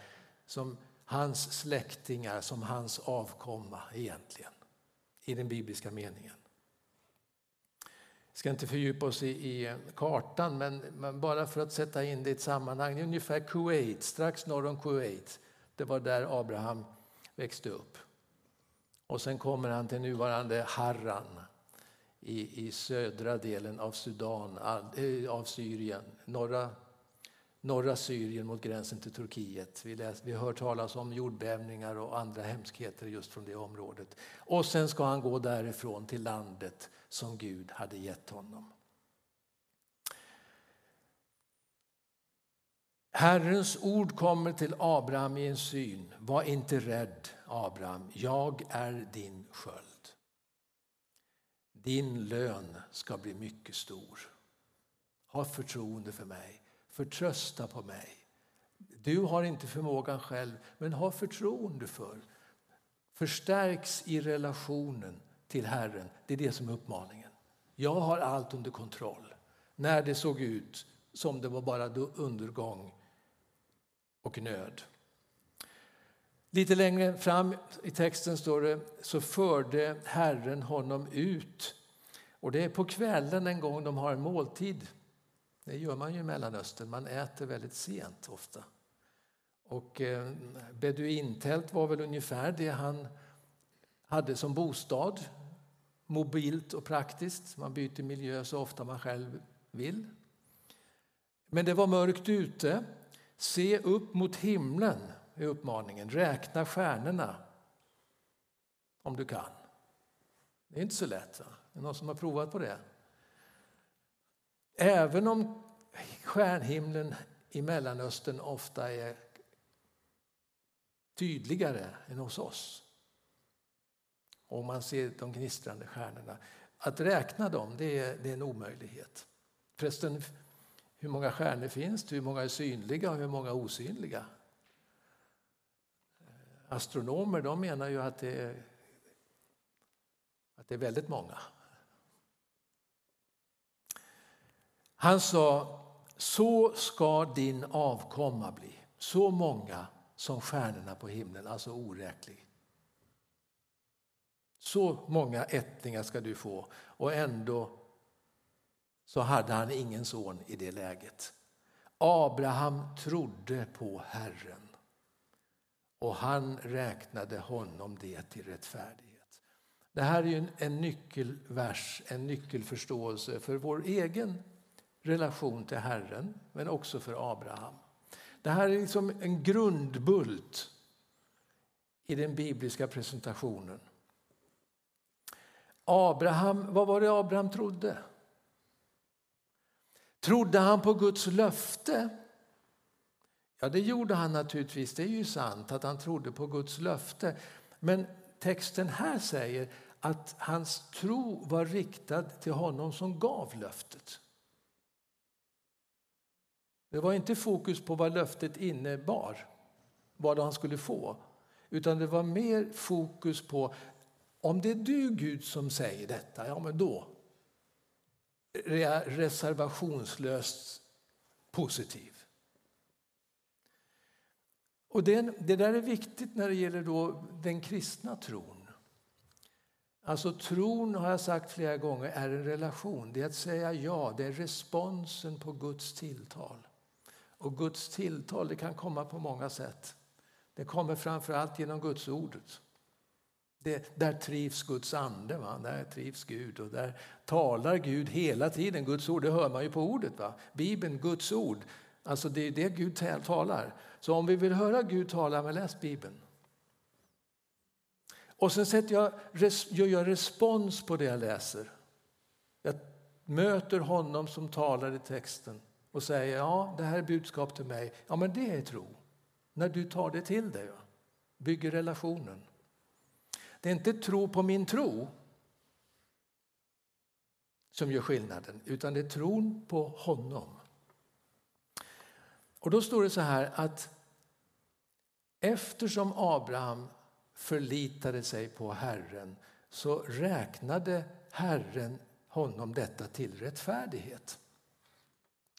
som 0.46 0.76
hans 1.04 1.60
släktingar, 1.60 2.40
som 2.40 2.62
hans 2.62 2.98
avkomma 2.98 3.80
egentligen, 3.94 4.52
i 5.24 5.34
den 5.34 5.48
bibliska 5.48 5.90
meningen. 5.90 6.34
Vi 8.32 8.38
ska 8.38 8.50
inte 8.50 8.66
fördjupa 8.66 9.06
oss 9.06 9.22
i, 9.22 9.28
i 9.28 9.76
kartan, 9.96 10.58
men, 10.58 10.78
men, 10.78 11.20
bara 11.20 11.46
för 11.46 11.60
att 11.60 11.72
sätta 11.72 12.04
in 12.04 12.22
det 12.22 12.30
i 12.30 12.32
ett 12.32 12.40
sammanhang. 12.40 12.94
Det 12.94 13.00
är 13.00 13.04
ungefär 13.04 13.40
Kuwait, 13.40 14.02
strax 14.02 14.46
norr 14.46 14.66
om 14.66 14.80
Kuwait. 14.80 15.40
Det 15.76 15.84
var 15.84 16.00
där 16.00 16.40
Abraham 16.40 16.84
växte 17.34 17.70
upp. 17.70 17.98
Och 19.06 19.20
sen 19.20 19.38
kommer 19.38 19.70
han 19.70 19.88
till 19.88 20.00
nuvarande 20.00 20.64
Harran 20.68 21.41
i, 22.22 22.66
i 22.66 22.72
södra 22.72 23.38
delen 23.38 23.80
av 23.80 23.92
Sudan, 23.92 24.58
eh, 24.96 25.30
av 25.30 25.44
Syrien, 25.44 26.04
norra 26.24 26.70
norra 27.60 27.96
Syrien 27.96 28.46
mot 28.46 28.62
gränsen 28.62 29.00
till 29.00 29.12
Turkiet. 29.12 29.84
Vi, 29.84 29.96
läs, 29.96 30.24
vi 30.24 30.32
hör 30.32 30.52
talas 30.52 30.96
om 30.96 31.12
jordbävningar 31.12 31.96
och 31.96 32.18
andra 32.18 32.42
hemskheter 32.42 33.06
just 33.06 33.32
från 33.32 33.44
det 33.44 33.54
området. 33.54 34.16
Och 34.38 34.66
sen 34.66 34.88
ska 34.88 35.04
han 35.04 35.20
gå 35.20 35.38
därifrån 35.38 36.06
till 36.06 36.22
landet 36.22 36.90
som 37.08 37.38
Gud 37.38 37.70
hade 37.70 37.96
gett 37.96 38.30
honom. 38.30 38.72
Herrens 43.12 43.78
ord 43.82 44.16
kommer 44.16 44.52
till 44.52 44.74
Abraham 44.78 45.36
i 45.36 45.46
en 45.46 45.56
syn. 45.56 46.14
Var 46.18 46.42
inte 46.42 46.80
rädd, 46.80 47.28
Abraham. 47.46 48.10
Jag 48.12 48.62
är 48.68 49.08
din 49.12 49.46
sköld. 49.50 49.91
Din 51.82 52.28
lön 52.28 52.76
ska 52.90 53.18
bli 53.18 53.34
mycket 53.34 53.74
stor. 53.74 54.18
Ha 55.26 55.44
förtroende 55.44 56.12
för 56.12 56.24
mig. 56.24 56.62
Förtrösta 56.90 57.66
på 57.66 57.82
mig. 57.82 58.08
Du 58.78 59.20
har 59.20 59.42
inte 59.42 59.66
förmågan 59.66 60.20
själv, 60.20 60.52
men 60.78 60.92
ha 60.92 61.10
förtroende 61.10 61.86
för. 61.86 62.20
Förstärks 63.12 64.08
i 64.08 64.20
relationen 64.20 65.20
till 65.48 65.66
Herren. 65.66 66.08
Det 66.26 66.34
är 66.34 66.38
det 66.38 66.52
som 66.52 66.68
är 66.68 66.72
uppmaningen. 66.72 67.30
Jag 67.74 68.00
har 68.00 68.18
allt 68.18 68.54
under 68.54 68.70
kontroll. 68.70 69.34
När 69.74 70.02
det 70.02 70.14
såg 70.14 70.40
ut 70.40 70.86
som 71.12 71.40
det 71.40 71.48
var 71.48 71.62
bara 71.62 71.86
undergång 72.14 72.94
och 74.22 74.42
nöd. 74.42 74.82
Lite 76.54 76.74
längre 76.74 77.16
fram 77.18 77.54
i 77.82 77.90
texten 77.90 78.36
står 78.38 78.60
det 78.60 78.80
så 79.02 79.20
förde 79.20 79.96
Herren 80.04 80.62
honom 80.62 81.06
ut. 81.12 81.74
Och 82.30 82.52
det 82.52 82.64
är 82.64 82.68
på 82.68 82.84
kvällen 82.84 83.46
en 83.46 83.60
gång 83.60 83.84
de 83.84 83.96
har 83.96 84.12
en 84.12 84.20
måltid. 84.20 84.88
Det 85.64 85.76
gör 85.76 85.96
man 85.96 86.14
ju 86.14 86.20
i 86.20 86.22
Mellanöstern. 86.22 86.90
Man 86.90 87.06
äter 87.06 87.46
väldigt 87.46 87.74
sent 87.74 88.28
ofta. 88.28 88.64
Och 89.68 90.00
eh, 90.00 90.32
beduintält 90.72 91.74
var 91.74 91.86
väl 91.86 92.00
ungefär 92.00 92.52
det 92.52 92.68
han 92.68 93.08
hade 94.06 94.36
som 94.36 94.54
bostad. 94.54 95.20
Mobilt 96.06 96.72
och 96.72 96.84
praktiskt. 96.84 97.56
Man 97.56 97.74
byter 97.74 98.02
miljö 98.02 98.44
så 98.44 98.58
ofta 98.58 98.84
man 98.84 98.98
själv 98.98 99.42
vill. 99.70 100.06
Men 101.46 101.64
det 101.64 101.74
var 101.74 101.86
mörkt 101.86 102.28
ute. 102.28 102.84
Se 103.36 103.78
upp 103.78 104.14
mot 104.14 104.36
himlen, 104.36 105.00
är 105.34 105.46
uppmaningen. 105.46 106.10
Räkna 106.10 106.66
stjärnorna 106.66 107.36
om 109.02 109.16
du 109.16 109.24
kan. 109.24 109.50
Det 110.68 110.78
är 110.78 110.82
inte 110.82 110.94
så 110.94 111.06
lätt. 111.06 111.40
Va? 111.40 111.46
Är 111.72 111.80
någon 111.80 111.94
som 111.94 112.08
har 112.08 112.14
provat 112.14 112.52
på 112.52 112.58
det? 112.58 112.78
Även 114.74 115.28
om 115.28 115.62
stjärnhimlen 116.24 117.14
i 117.50 117.62
Mellanöstern 117.62 118.40
ofta 118.40 118.92
är 118.92 119.16
tydligare 121.14 121.86
än 122.06 122.18
hos 122.18 122.38
oss. 122.38 122.82
Och 124.46 124.64
man 124.64 124.82
ser 124.82 125.12
de 125.18 125.32
gnistrande 125.32 125.86
stjärnorna. 125.86 126.38
Att 126.78 127.00
räkna 127.00 127.48
dem, 127.48 127.74
det 127.76 127.98
är, 127.98 128.18
det 128.18 128.28
är 128.28 128.34
en 128.34 128.42
omöjlighet. 128.42 129.26
Förresten, 129.78 130.22
hur 130.98 131.08
många 131.08 131.32
stjärnor 131.32 131.68
finns 131.68 132.04
det? 132.04 132.14
Hur 132.16 132.22
många 132.22 132.42
är 132.42 132.48
synliga 132.48 133.10
och 133.10 133.16
hur 133.16 133.26
många 133.26 133.48
är 133.48 133.54
osynliga? 133.54 134.26
Astronomer 136.72 137.42
de 137.42 137.60
menar 137.60 137.88
ju 137.88 138.02
att 138.02 138.18
det 138.18 138.40
är, 138.40 138.62
att 140.56 140.68
det 140.68 140.74
är 140.74 140.78
väldigt 140.78 141.08
många. 141.08 141.38
Han 144.96 145.20
sa, 145.20 145.78
så 146.16 146.72
ska 146.74 147.24
din 147.24 147.64
avkomma 147.64 148.52
bli. 148.52 148.84
Så 148.98 149.30
många 149.30 149.86
som 150.16 150.40
stjärnorna 150.40 150.94
på 150.94 151.08
himlen, 151.08 151.46
alltså 151.46 151.72
oräklig. 151.72 152.46
Så 154.58 155.04
många 155.08 155.44
ättlingar 155.44 156.02
ska 156.02 156.20
du 156.20 156.34
få. 156.34 156.72
Och 156.74 157.14
ändå 157.14 157.78
så 159.04 159.20
hade 159.20 159.52
han 159.52 159.70
ingen 159.70 160.04
son 160.04 160.42
i 160.46 160.56
det 160.56 160.72
läget. 160.72 161.32
Abraham 161.98 162.96
trodde 162.96 163.66
på 163.66 164.02
Herren 164.06 164.61
och 166.02 166.14
han 166.14 166.56
räknade 166.56 167.38
honom 167.38 167.98
det 168.00 168.22
till 168.22 168.44
rättfärdighet. 168.44 169.40
Det 169.92 170.02
här 170.02 170.26
är 170.26 170.52
en 170.56 170.80
nyckelvers, 170.80 172.02
en 172.06 172.26
nyckelförståelse 172.26 173.40
för 173.40 173.56
vår 173.56 173.82
egen 173.86 174.42
relation 175.02 175.64
till 175.64 175.78
Herren, 175.78 176.34
men 176.52 176.68
också 176.68 177.00
för 177.00 177.32
Abraham. 177.32 177.74
Det 178.42 178.50
här 178.50 178.68
är 178.68 178.80
liksom 178.80 179.10
en 179.10 179.42
grundbult 179.42 180.70
i 182.06 182.14
den 182.14 182.34
bibliska 182.34 182.86
presentationen. 182.86 183.80
Abraham, 185.84 186.74
vad 186.74 186.86
var 186.86 187.00
det 187.00 187.12
Abraham 187.12 187.50
trodde? 187.50 187.98
Trodde 190.20 190.58
han 190.58 190.80
på 190.80 190.94
Guds 190.94 191.26
löfte? 191.26 192.21
Ja, 193.62 193.68
det 193.68 193.80
gjorde 193.80 194.14
han 194.14 194.32
naturligtvis. 194.32 194.94
Det 194.94 195.02
är 195.02 195.06
ju 195.06 195.24
sant 195.24 195.72
att 195.72 195.82
han 195.82 195.98
trodde 195.98 196.32
på 196.32 196.46
Guds 196.46 196.78
löfte. 196.78 197.36
Men 197.80 198.06
texten 198.38 198.88
här 198.88 199.18
säger 199.18 199.68
att 200.00 200.34
hans 200.38 200.90
tro 200.90 201.44
var 201.44 201.66
riktad 201.66 202.22
till 202.22 202.52
honom 202.52 202.92
som 202.92 203.18
gav 203.18 203.56
löftet. 203.60 204.20
Det 206.88 207.00
var 207.00 207.12
inte 207.12 207.34
fokus 207.34 207.80
på 207.80 207.94
vad 207.94 208.14
löftet 208.14 208.56
innebar, 208.56 209.48
vad 210.16 210.38
han 210.38 210.52
skulle 210.52 210.78
få. 210.78 211.16
Utan 211.70 211.98
det 211.98 212.06
var 212.06 212.22
mer 212.22 212.70
fokus 212.72 213.46
på 213.46 213.74
om 214.40 214.60
det 214.60 214.70
är 214.70 214.74
du 214.74 215.10
Gud 215.10 215.44
som 215.44 215.70
säger 215.70 216.08
detta, 216.08 216.46
ja 216.46 216.58
men 216.58 216.78
då 216.78 217.06
reservationslöst 219.06 220.82
positiv. 221.50 222.21
Och 224.92 225.04
det, 225.04 225.22
det 225.38 225.56
där 225.56 225.74
är 225.74 225.80
viktigt 225.80 226.36
när 226.36 226.48
det 226.48 226.54
gäller 226.54 226.82
då 226.82 227.24
den 227.42 227.60
kristna 227.60 228.16
tron. 228.16 228.68
Alltså 230.04 230.32
tron, 230.32 230.94
har 230.94 231.10
jag 231.10 231.20
sagt 231.20 231.52
flera 231.52 231.76
gånger, 231.76 232.08
är 232.08 232.30
en 232.30 232.44
relation. 232.44 233.12
Det 233.12 233.22
är 233.22 233.26
att 233.26 233.34
säga 233.34 233.72
ja, 233.72 234.14
det 234.16 234.24
är 234.24 234.32
responsen 234.32 235.38
på 235.38 235.52
Guds 235.52 235.92
tilltal. 235.92 236.56
Och 237.38 237.56
Guds 237.56 237.88
tilltal 237.88 238.48
det 238.48 238.56
kan 238.56 238.74
komma 238.74 239.04
på 239.04 239.18
många 239.18 239.50
sätt. 239.50 239.94
Det 240.54 240.64
kommer 240.64 240.94
framför 240.94 241.32
allt 241.32 241.58
genom 241.58 241.80
Guds 241.80 242.08
ordet. 242.08 242.60
Det, 243.58 243.98
där 243.98 244.12
trivs 244.12 244.62
Guds 244.62 244.94
ande, 244.94 245.38
va? 245.38 245.58
där 245.62 245.84
trivs 245.84 246.24
Gud 246.24 246.60
och 246.60 246.68
där 246.68 246.98
talar 247.24 247.76
Gud 247.76 248.08
hela 248.08 248.50
tiden. 248.50 248.84
Guds 248.84 249.08
ord, 249.08 249.22
det 249.22 249.30
hör 249.30 249.48
man 249.48 249.62
ju 249.62 249.70
på 249.70 249.82
ordet. 249.82 250.18
Va? 250.18 250.34
Bibeln, 250.52 250.98
Guds 250.98 251.32
ord. 251.32 251.58
Alltså 252.02 252.28
det 252.28 252.40
är 252.40 252.50
det 252.50 252.68
Gud 252.68 252.96
talar. 253.24 253.74
Så 254.00 254.14
om 254.14 254.26
vi 254.26 254.36
vill 254.36 254.52
höra 254.52 254.82
Gud 254.82 255.08
tala, 255.08 255.42
men 255.42 255.54
läs 255.54 255.80
Bibeln. 255.80 256.20
Och 258.26 258.52
sen 258.52 258.66
sätter 258.66 258.94
jag, 258.94 259.12
gör 259.70 259.86
jag 259.86 260.06
respons 260.06 260.86
på 260.86 260.96
det 260.96 261.04
jag 261.04 261.20
läser. 261.20 261.72
Jag 262.62 262.74
möter 263.24 263.78
honom 263.78 264.28
som 264.28 264.48
talar 264.48 264.94
i 264.94 264.98
texten 264.98 265.60
och 265.90 266.02
säger 266.02 266.36
ja, 266.36 266.74
det 266.78 266.84
här 266.84 266.98
är 266.98 267.02
budskap 267.02 267.54
till 267.56 267.64
mig. 267.64 267.92
Ja, 268.06 268.16
men 268.16 268.32
det 268.32 268.50
är 268.50 268.62
tro. 268.62 268.86
När 269.52 269.68
du 269.68 269.84
tar 269.84 270.10
det 270.10 270.22
till 270.22 270.50
dig, 270.50 270.70
bygger 271.38 271.70
relationen. 271.70 272.42
Det 273.60 273.68
är 273.68 273.72
inte 273.72 273.92
tro 273.92 274.28
på 274.28 274.42
min 274.42 274.66
tro 274.66 275.08
som 277.70 277.92
gör 277.92 278.00
skillnaden, 278.00 278.60
utan 278.64 278.94
det 278.94 279.00
är 279.00 279.08
tron 279.08 279.66
på 279.68 279.88
honom. 279.88 280.48
Och 282.62 282.70
då 282.70 282.82
står 282.82 283.02
det 283.02 283.10
så 283.10 283.20
här 283.20 283.50
att 283.54 283.90
eftersom 285.40 286.12
Abraham 286.16 286.88
förlitade 287.34 288.22
sig 288.22 288.48
på 288.48 288.72
Herren 288.72 289.36
så 289.70 289.98
räknade 289.98 291.04
Herren 291.30 291.98
honom 292.28 292.74
detta 292.74 293.06
till 293.06 293.34
rättfärdighet. 293.34 294.38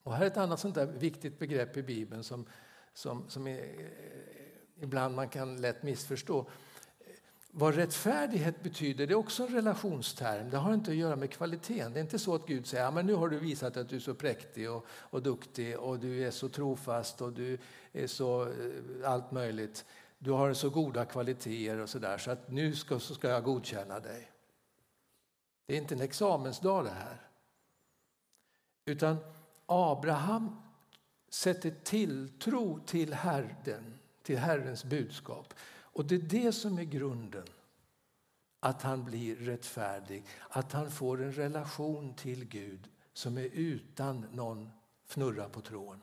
Och 0.04 0.14
här 0.14 0.24
är 0.24 0.28
ett 0.28 0.38
annat 0.38 0.60
sånt 0.60 0.76
där 0.76 0.86
viktigt 0.86 1.40
begrepp 1.40 1.78
i 1.78 1.84
Bibeln 1.84 2.24
som, 2.24 2.46
som, 2.94 3.30
som 3.30 3.48
är, 3.48 3.60
eh, 3.60 4.84
ibland 4.84 5.16
man 5.16 5.30
kan 5.30 5.62
lätt 5.62 5.84
missförstå. 5.84 6.50
Vad 7.56 7.76
rättfärdighet 7.76 8.64
betyder 8.64 9.08
det 9.08 9.14
är 9.14 9.18
också 9.18 9.44
en 9.44 9.54
relationsterm. 9.54 10.50
Det 10.50 10.58
har 10.58 10.74
inte 10.74 10.92
att 10.92 10.98
göra 10.98 11.16
med 11.16 11.32
kvaliteten. 11.32 11.94
Det 11.94 12.00
är 12.00 12.02
inte 12.02 12.20
så 12.20 12.36
att 12.36 12.46
Gud 12.46 12.68
säger 12.68 13.00
att 13.00 13.06
nu 13.06 13.14
har 13.14 13.30
du 13.30 13.40
visat 13.40 13.78
att 13.78 13.90
du 13.90 13.96
är 13.96 14.00
så 14.00 14.14
präktig 14.14 14.72
och, 14.72 14.86
och 14.90 15.24
duktig 15.24 15.80
och 15.80 16.00
du 16.00 16.28
är 16.28 16.32
så 16.32 16.50
trofast 16.50 17.22
och 17.22 17.34
du 17.34 17.58
är 17.92 18.08
så 18.08 18.44
eh, 18.44 19.12
allt 19.12 19.32
möjligt. 19.32 19.86
Du 20.18 20.32
har 20.32 20.54
så 20.54 20.70
goda 20.70 21.06
kvaliteter 21.06 21.80
och 21.80 21.90
så 21.90 22.00
där 22.00 22.18
så 22.18 22.32
att 22.32 22.52
nu 22.52 22.76
ska, 22.76 23.00
så 23.00 23.16
ska 23.16 23.30
jag 23.30 23.44
godkänna 23.44 24.00
dig. 24.00 24.32
Det 25.66 25.74
är 25.74 25.78
inte 25.78 25.96
en 25.96 26.02
examensdag 26.02 26.84
det 26.84 26.92
här. 26.92 27.30
Utan 28.86 29.18
Abraham 29.66 30.62
sätter 31.30 31.74
tilltro 31.84 32.80
till 32.86 33.14
Herren, 33.14 34.00
till 34.24 34.38
Herrens 34.38 34.84
budskap. 34.84 35.54
Och 35.94 36.06
det 36.06 36.16
är 36.16 36.20
det 36.20 36.52
som 36.52 36.78
är 36.78 36.84
grunden. 36.84 37.48
Att 38.60 38.82
han 38.82 39.04
blir 39.04 39.36
rättfärdig, 39.36 40.26
att 40.50 40.72
han 40.72 40.92
får 40.92 41.22
en 41.22 41.32
relation 41.32 42.14
till 42.14 42.46
Gud 42.46 42.90
som 43.14 43.38
är 43.38 43.50
utan 43.54 44.26
någon 44.32 44.70
fnurra 45.06 45.50
på 45.50 45.62
tråden. 45.62 46.02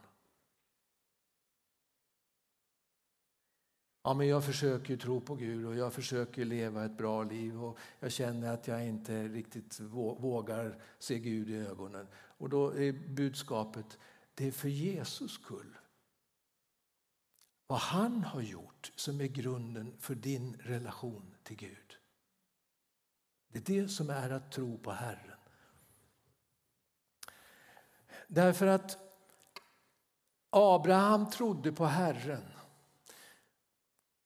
Ja, 4.03 4.15
men 4.15 4.29
jag 4.29 4.45
försöker 4.45 4.97
tro 4.97 5.21
på 5.21 5.35
Gud 5.35 5.67
och 5.67 5.77
jag 5.77 5.93
försöker 5.93 6.45
leva 6.45 6.85
ett 6.85 6.97
bra 6.97 7.23
liv 7.23 7.65
och 7.65 7.79
jag 8.01 8.13
känner 8.13 8.53
att 8.53 8.69
jag 8.69 8.87
inte 8.87 9.29
riktigt 9.29 9.81
vågar 9.81 10.83
se 10.99 11.19
Gud 11.19 11.51
i 11.51 11.57
ögonen. 11.57 12.07
Och 12.15 12.49
då 12.49 12.69
är 12.71 12.93
budskapet, 12.93 13.99
det 14.35 14.47
är 14.47 14.53
för 14.53 14.69
Jesus 14.69 15.33
skull 15.33 15.77
vad 17.71 17.81
han 17.81 18.25
har 18.25 18.41
gjort 18.41 18.93
som 18.97 19.21
är 19.21 19.27
grunden 19.27 19.97
för 19.99 20.15
din 20.15 20.57
relation 20.61 21.35
till 21.43 21.57
Gud. 21.57 21.97
Det 23.49 23.59
är 23.59 23.83
det 23.83 23.89
som 23.89 24.11
är 24.11 24.31
att 24.31 24.53
tro 24.53 24.79
på 24.79 24.91
Herren. 24.91 25.39
Därför 28.29 28.67
att 28.67 28.99
Abraham 30.51 31.31
trodde 31.31 31.73
på 31.73 31.85
Herren. 31.85 32.43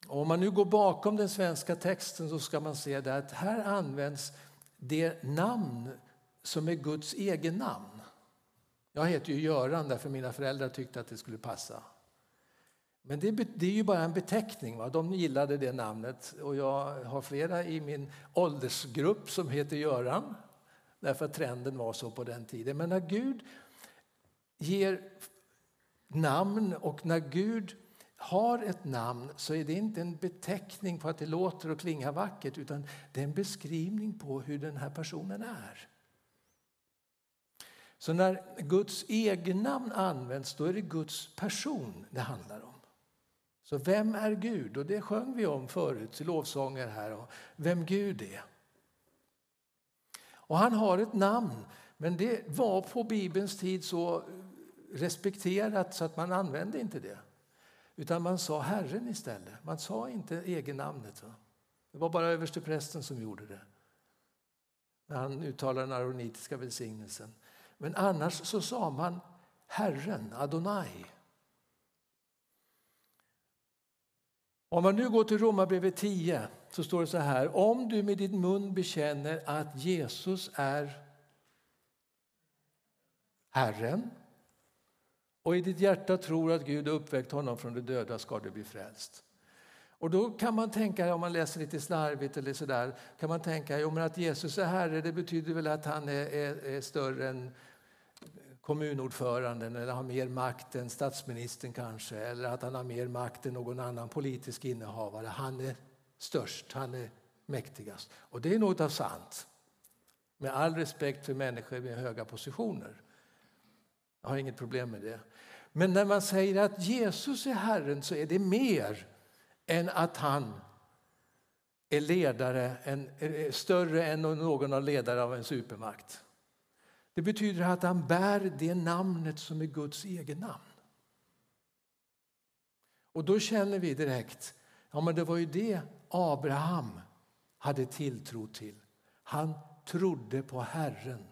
Och 0.08 0.20
om 0.20 0.28
man 0.28 0.40
nu 0.40 0.50
går 0.50 0.64
bakom 0.64 1.16
den 1.16 1.28
svenska 1.28 1.76
texten 1.76 2.28
så 2.28 2.38
ska 2.38 2.60
man 2.60 2.76
se 2.76 2.94
att 2.94 3.32
här 3.32 3.64
används 3.64 4.32
det 4.76 5.22
namn 5.22 5.98
som 6.42 6.68
är 6.68 6.74
Guds 6.74 7.14
egen 7.14 7.56
namn. 7.56 8.00
Jag 8.92 9.06
heter 9.06 9.32
ju 9.32 9.40
Göran 9.40 9.88
därför 9.88 10.10
mina 10.10 10.32
föräldrar 10.32 10.68
tyckte 10.68 11.00
att 11.00 11.08
det 11.08 11.18
skulle 11.18 11.38
passa. 11.38 11.82
Men 13.06 13.20
det, 13.20 13.30
det, 13.30 13.66
är 13.66 13.70
ju 13.70 13.82
bara 13.82 14.04
en 14.04 14.12
beteckning. 14.12 14.76
Va? 14.76 14.88
De 14.88 15.12
gillade 15.12 15.56
det 15.56 15.72
namnet. 15.72 16.34
Och 16.42 16.56
jag 16.56 17.04
har 17.04 17.22
flera 17.22 17.64
i 17.64 17.80
min 17.80 18.12
åldersgrupp 18.32 19.30
som 19.30 19.48
heter 19.48 19.76
Göran. 19.76 20.34
Därför 21.00 21.24
att 21.24 21.34
trenden 21.34 21.78
var 21.78 21.92
så 21.92 22.10
på 22.10 22.24
den 22.24 22.44
tiden. 22.44 22.76
Men 22.76 22.88
när 22.88 23.00
Gud 23.00 23.44
ger 24.58 25.00
namn 26.08 26.74
och 26.74 27.06
när 27.06 27.18
Gud 27.18 27.76
har 28.16 28.58
ett 28.62 28.84
namn 28.84 29.32
så 29.36 29.54
är 29.54 29.64
det 29.64 29.72
inte 29.72 30.00
en 30.00 30.16
beteckning 30.16 30.98
på 30.98 31.08
att 31.08 31.18
det 31.18 31.26
låter 31.26 31.70
och 31.70 31.80
klingar 31.80 32.12
vackert 32.12 32.58
utan 32.58 32.86
det 33.12 33.20
är 33.20 33.24
en 33.24 33.34
beskrivning 33.34 34.18
på 34.18 34.40
hur 34.40 34.58
den 34.58 34.76
här 34.76 34.90
personen 34.90 35.42
är. 35.42 35.88
Så 37.98 38.12
när 38.12 38.42
Guds 38.58 39.04
egennamn 39.08 39.92
används 39.92 40.54
då 40.54 40.64
är 40.64 40.72
det 40.72 40.80
Guds 40.80 41.36
person 41.36 42.06
det 42.10 42.20
handlar 42.20 42.60
om. 42.60 42.73
Så 43.64 43.78
vem 43.78 44.14
är 44.14 44.32
Gud? 44.32 44.76
Och 44.76 44.86
det 44.86 45.00
sjöng 45.00 45.36
vi 45.36 45.46
om 45.46 45.68
förut 45.68 46.20
i 46.20 46.24
lovsånger 46.24 46.86
här, 46.86 47.12
och 47.12 47.30
vem 47.56 47.84
Gud 47.84 48.22
är. 48.22 48.44
Och 50.32 50.58
han 50.58 50.72
har 50.72 50.98
ett 50.98 51.12
namn, 51.12 51.66
men 51.96 52.16
det 52.16 52.48
var 52.48 52.82
på 52.82 53.04
Bibelns 53.04 53.58
tid 53.58 53.84
så 53.84 54.24
respekterat 54.92 55.94
så 55.94 56.04
att 56.04 56.16
man 56.16 56.32
använde 56.32 56.80
inte 56.80 57.00
det. 57.00 57.18
Utan 57.96 58.22
man 58.22 58.38
sa 58.38 58.60
Herren 58.60 59.08
istället. 59.08 59.64
Man 59.64 59.78
sa 59.78 60.10
inte 60.10 60.34
egennamnet. 60.46 61.22
Va? 61.22 61.34
Det 61.92 61.98
var 61.98 62.10
bara 62.10 62.26
översteprästen 62.26 63.02
som 63.02 63.22
gjorde 63.22 63.46
det. 63.46 63.60
När 65.06 65.16
han 65.16 65.42
uttalade 65.42 65.86
den 65.86 65.92
aronitiska 65.92 66.56
välsignelsen. 66.56 67.34
Men 67.78 67.94
annars 67.94 68.46
så 68.46 68.60
sa 68.60 68.90
man 68.90 69.20
Herren, 69.66 70.32
Adonai. 70.36 71.06
Om 74.74 74.82
man 74.82 74.96
nu 74.96 75.10
går 75.10 75.24
till 75.24 75.38
Romarbrevet 75.38 75.96
10 75.96 76.40
så 76.70 76.84
står 76.84 77.00
det 77.00 77.06
så 77.06 77.18
här. 77.18 77.56
Om 77.56 77.88
du 77.88 78.02
med 78.02 78.18
din 78.18 78.40
mun 78.40 78.74
bekänner 78.74 79.42
att 79.46 79.76
Jesus 79.76 80.50
är 80.54 80.90
Herren 83.50 84.10
och 85.42 85.56
i 85.56 85.60
ditt 85.60 85.80
hjärta 85.80 86.16
tror 86.16 86.52
att 86.52 86.66
Gud 86.66 86.88
har 86.88 86.94
uppväckt 86.94 87.32
honom 87.32 87.56
från 87.56 87.74
de 87.74 87.80
döda 87.80 88.18
ska 88.18 88.38
du 88.38 88.50
bli 88.50 88.64
frälst. 88.64 89.24
Och 89.98 90.10
då 90.10 90.30
kan 90.30 90.54
man 90.54 90.70
tänka, 90.70 91.14
om 91.14 91.20
man 91.20 91.32
läser 91.32 91.60
lite 91.60 91.80
slarvigt 91.80 92.36
eller 92.36 92.52
sådär, 92.52 92.94
kan 93.20 93.28
man 93.28 93.42
tänka 93.42 93.78
jo, 93.78 93.90
men 93.90 94.02
att 94.02 94.18
Jesus 94.18 94.58
är 94.58 94.64
Herre 94.64 95.00
det 95.00 95.12
betyder 95.12 95.54
väl 95.54 95.66
att 95.66 95.84
han 95.84 96.08
är, 96.08 96.34
är, 96.34 96.64
är 96.64 96.80
större 96.80 97.28
än 97.28 97.50
kommunordföranden 98.64 99.76
eller 99.76 99.92
har 99.92 100.02
mer 100.02 100.28
makt 100.28 100.74
än 100.74 100.90
statsministern 100.90 101.72
kanske 101.72 102.18
eller 102.18 102.48
att 102.48 102.62
han 102.62 102.74
har 102.74 102.84
mer 102.84 103.08
makt 103.08 103.46
än 103.46 103.54
någon 103.54 103.80
annan 103.80 104.08
politisk 104.08 104.64
innehavare. 104.64 105.26
Han 105.26 105.60
är 105.60 105.76
störst, 106.18 106.72
han 106.72 106.94
är 106.94 107.10
mäktigast. 107.46 108.10
Och 108.14 108.40
det 108.40 108.54
är 108.54 108.58
något 108.58 108.80
av 108.80 108.88
sant. 108.88 109.46
Med 110.38 110.54
all 110.54 110.74
respekt 110.74 111.26
för 111.26 111.34
människor 111.34 111.80
med 111.80 111.98
höga 111.98 112.24
positioner. 112.24 113.02
Jag 114.22 114.28
har 114.28 114.36
inget 114.36 114.56
problem 114.56 114.90
med 114.90 115.02
det. 115.02 115.20
Men 115.72 115.92
när 115.92 116.04
man 116.04 116.22
säger 116.22 116.62
att 116.62 116.82
Jesus 116.82 117.46
är 117.46 117.54
Herren 117.54 118.02
så 118.02 118.14
är 118.14 118.26
det 118.26 118.38
mer 118.38 119.06
än 119.66 119.88
att 119.88 120.16
han 120.16 120.60
är 121.88 122.00
ledare, 122.00 122.76
är 122.84 123.50
större 123.50 124.06
än 124.06 124.22
någon 124.22 124.72
av 124.72 124.82
ledare 124.82 125.22
av 125.22 125.34
en 125.34 125.44
supermakt. 125.44 126.23
Det 127.14 127.22
betyder 127.22 127.62
att 127.62 127.82
han 127.82 128.06
bär 128.06 128.40
det 128.58 128.74
namnet 128.74 129.38
som 129.38 129.62
är 129.62 129.66
Guds 129.66 130.04
egen 130.04 130.38
namn. 130.38 130.64
Och 133.12 133.24
då 133.24 133.38
känner 133.38 133.78
vi 133.78 133.94
direkt, 133.94 134.54
ja 134.90 135.00
men 135.00 135.14
det 135.14 135.24
var 135.24 135.36
ju 135.36 135.46
det 135.46 135.80
Abraham 136.08 137.00
hade 137.58 137.86
tilltro 137.86 138.46
till. 138.46 138.80
Han 139.22 139.54
trodde 139.86 140.42
på 140.42 140.60
Herren, 140.60 141.24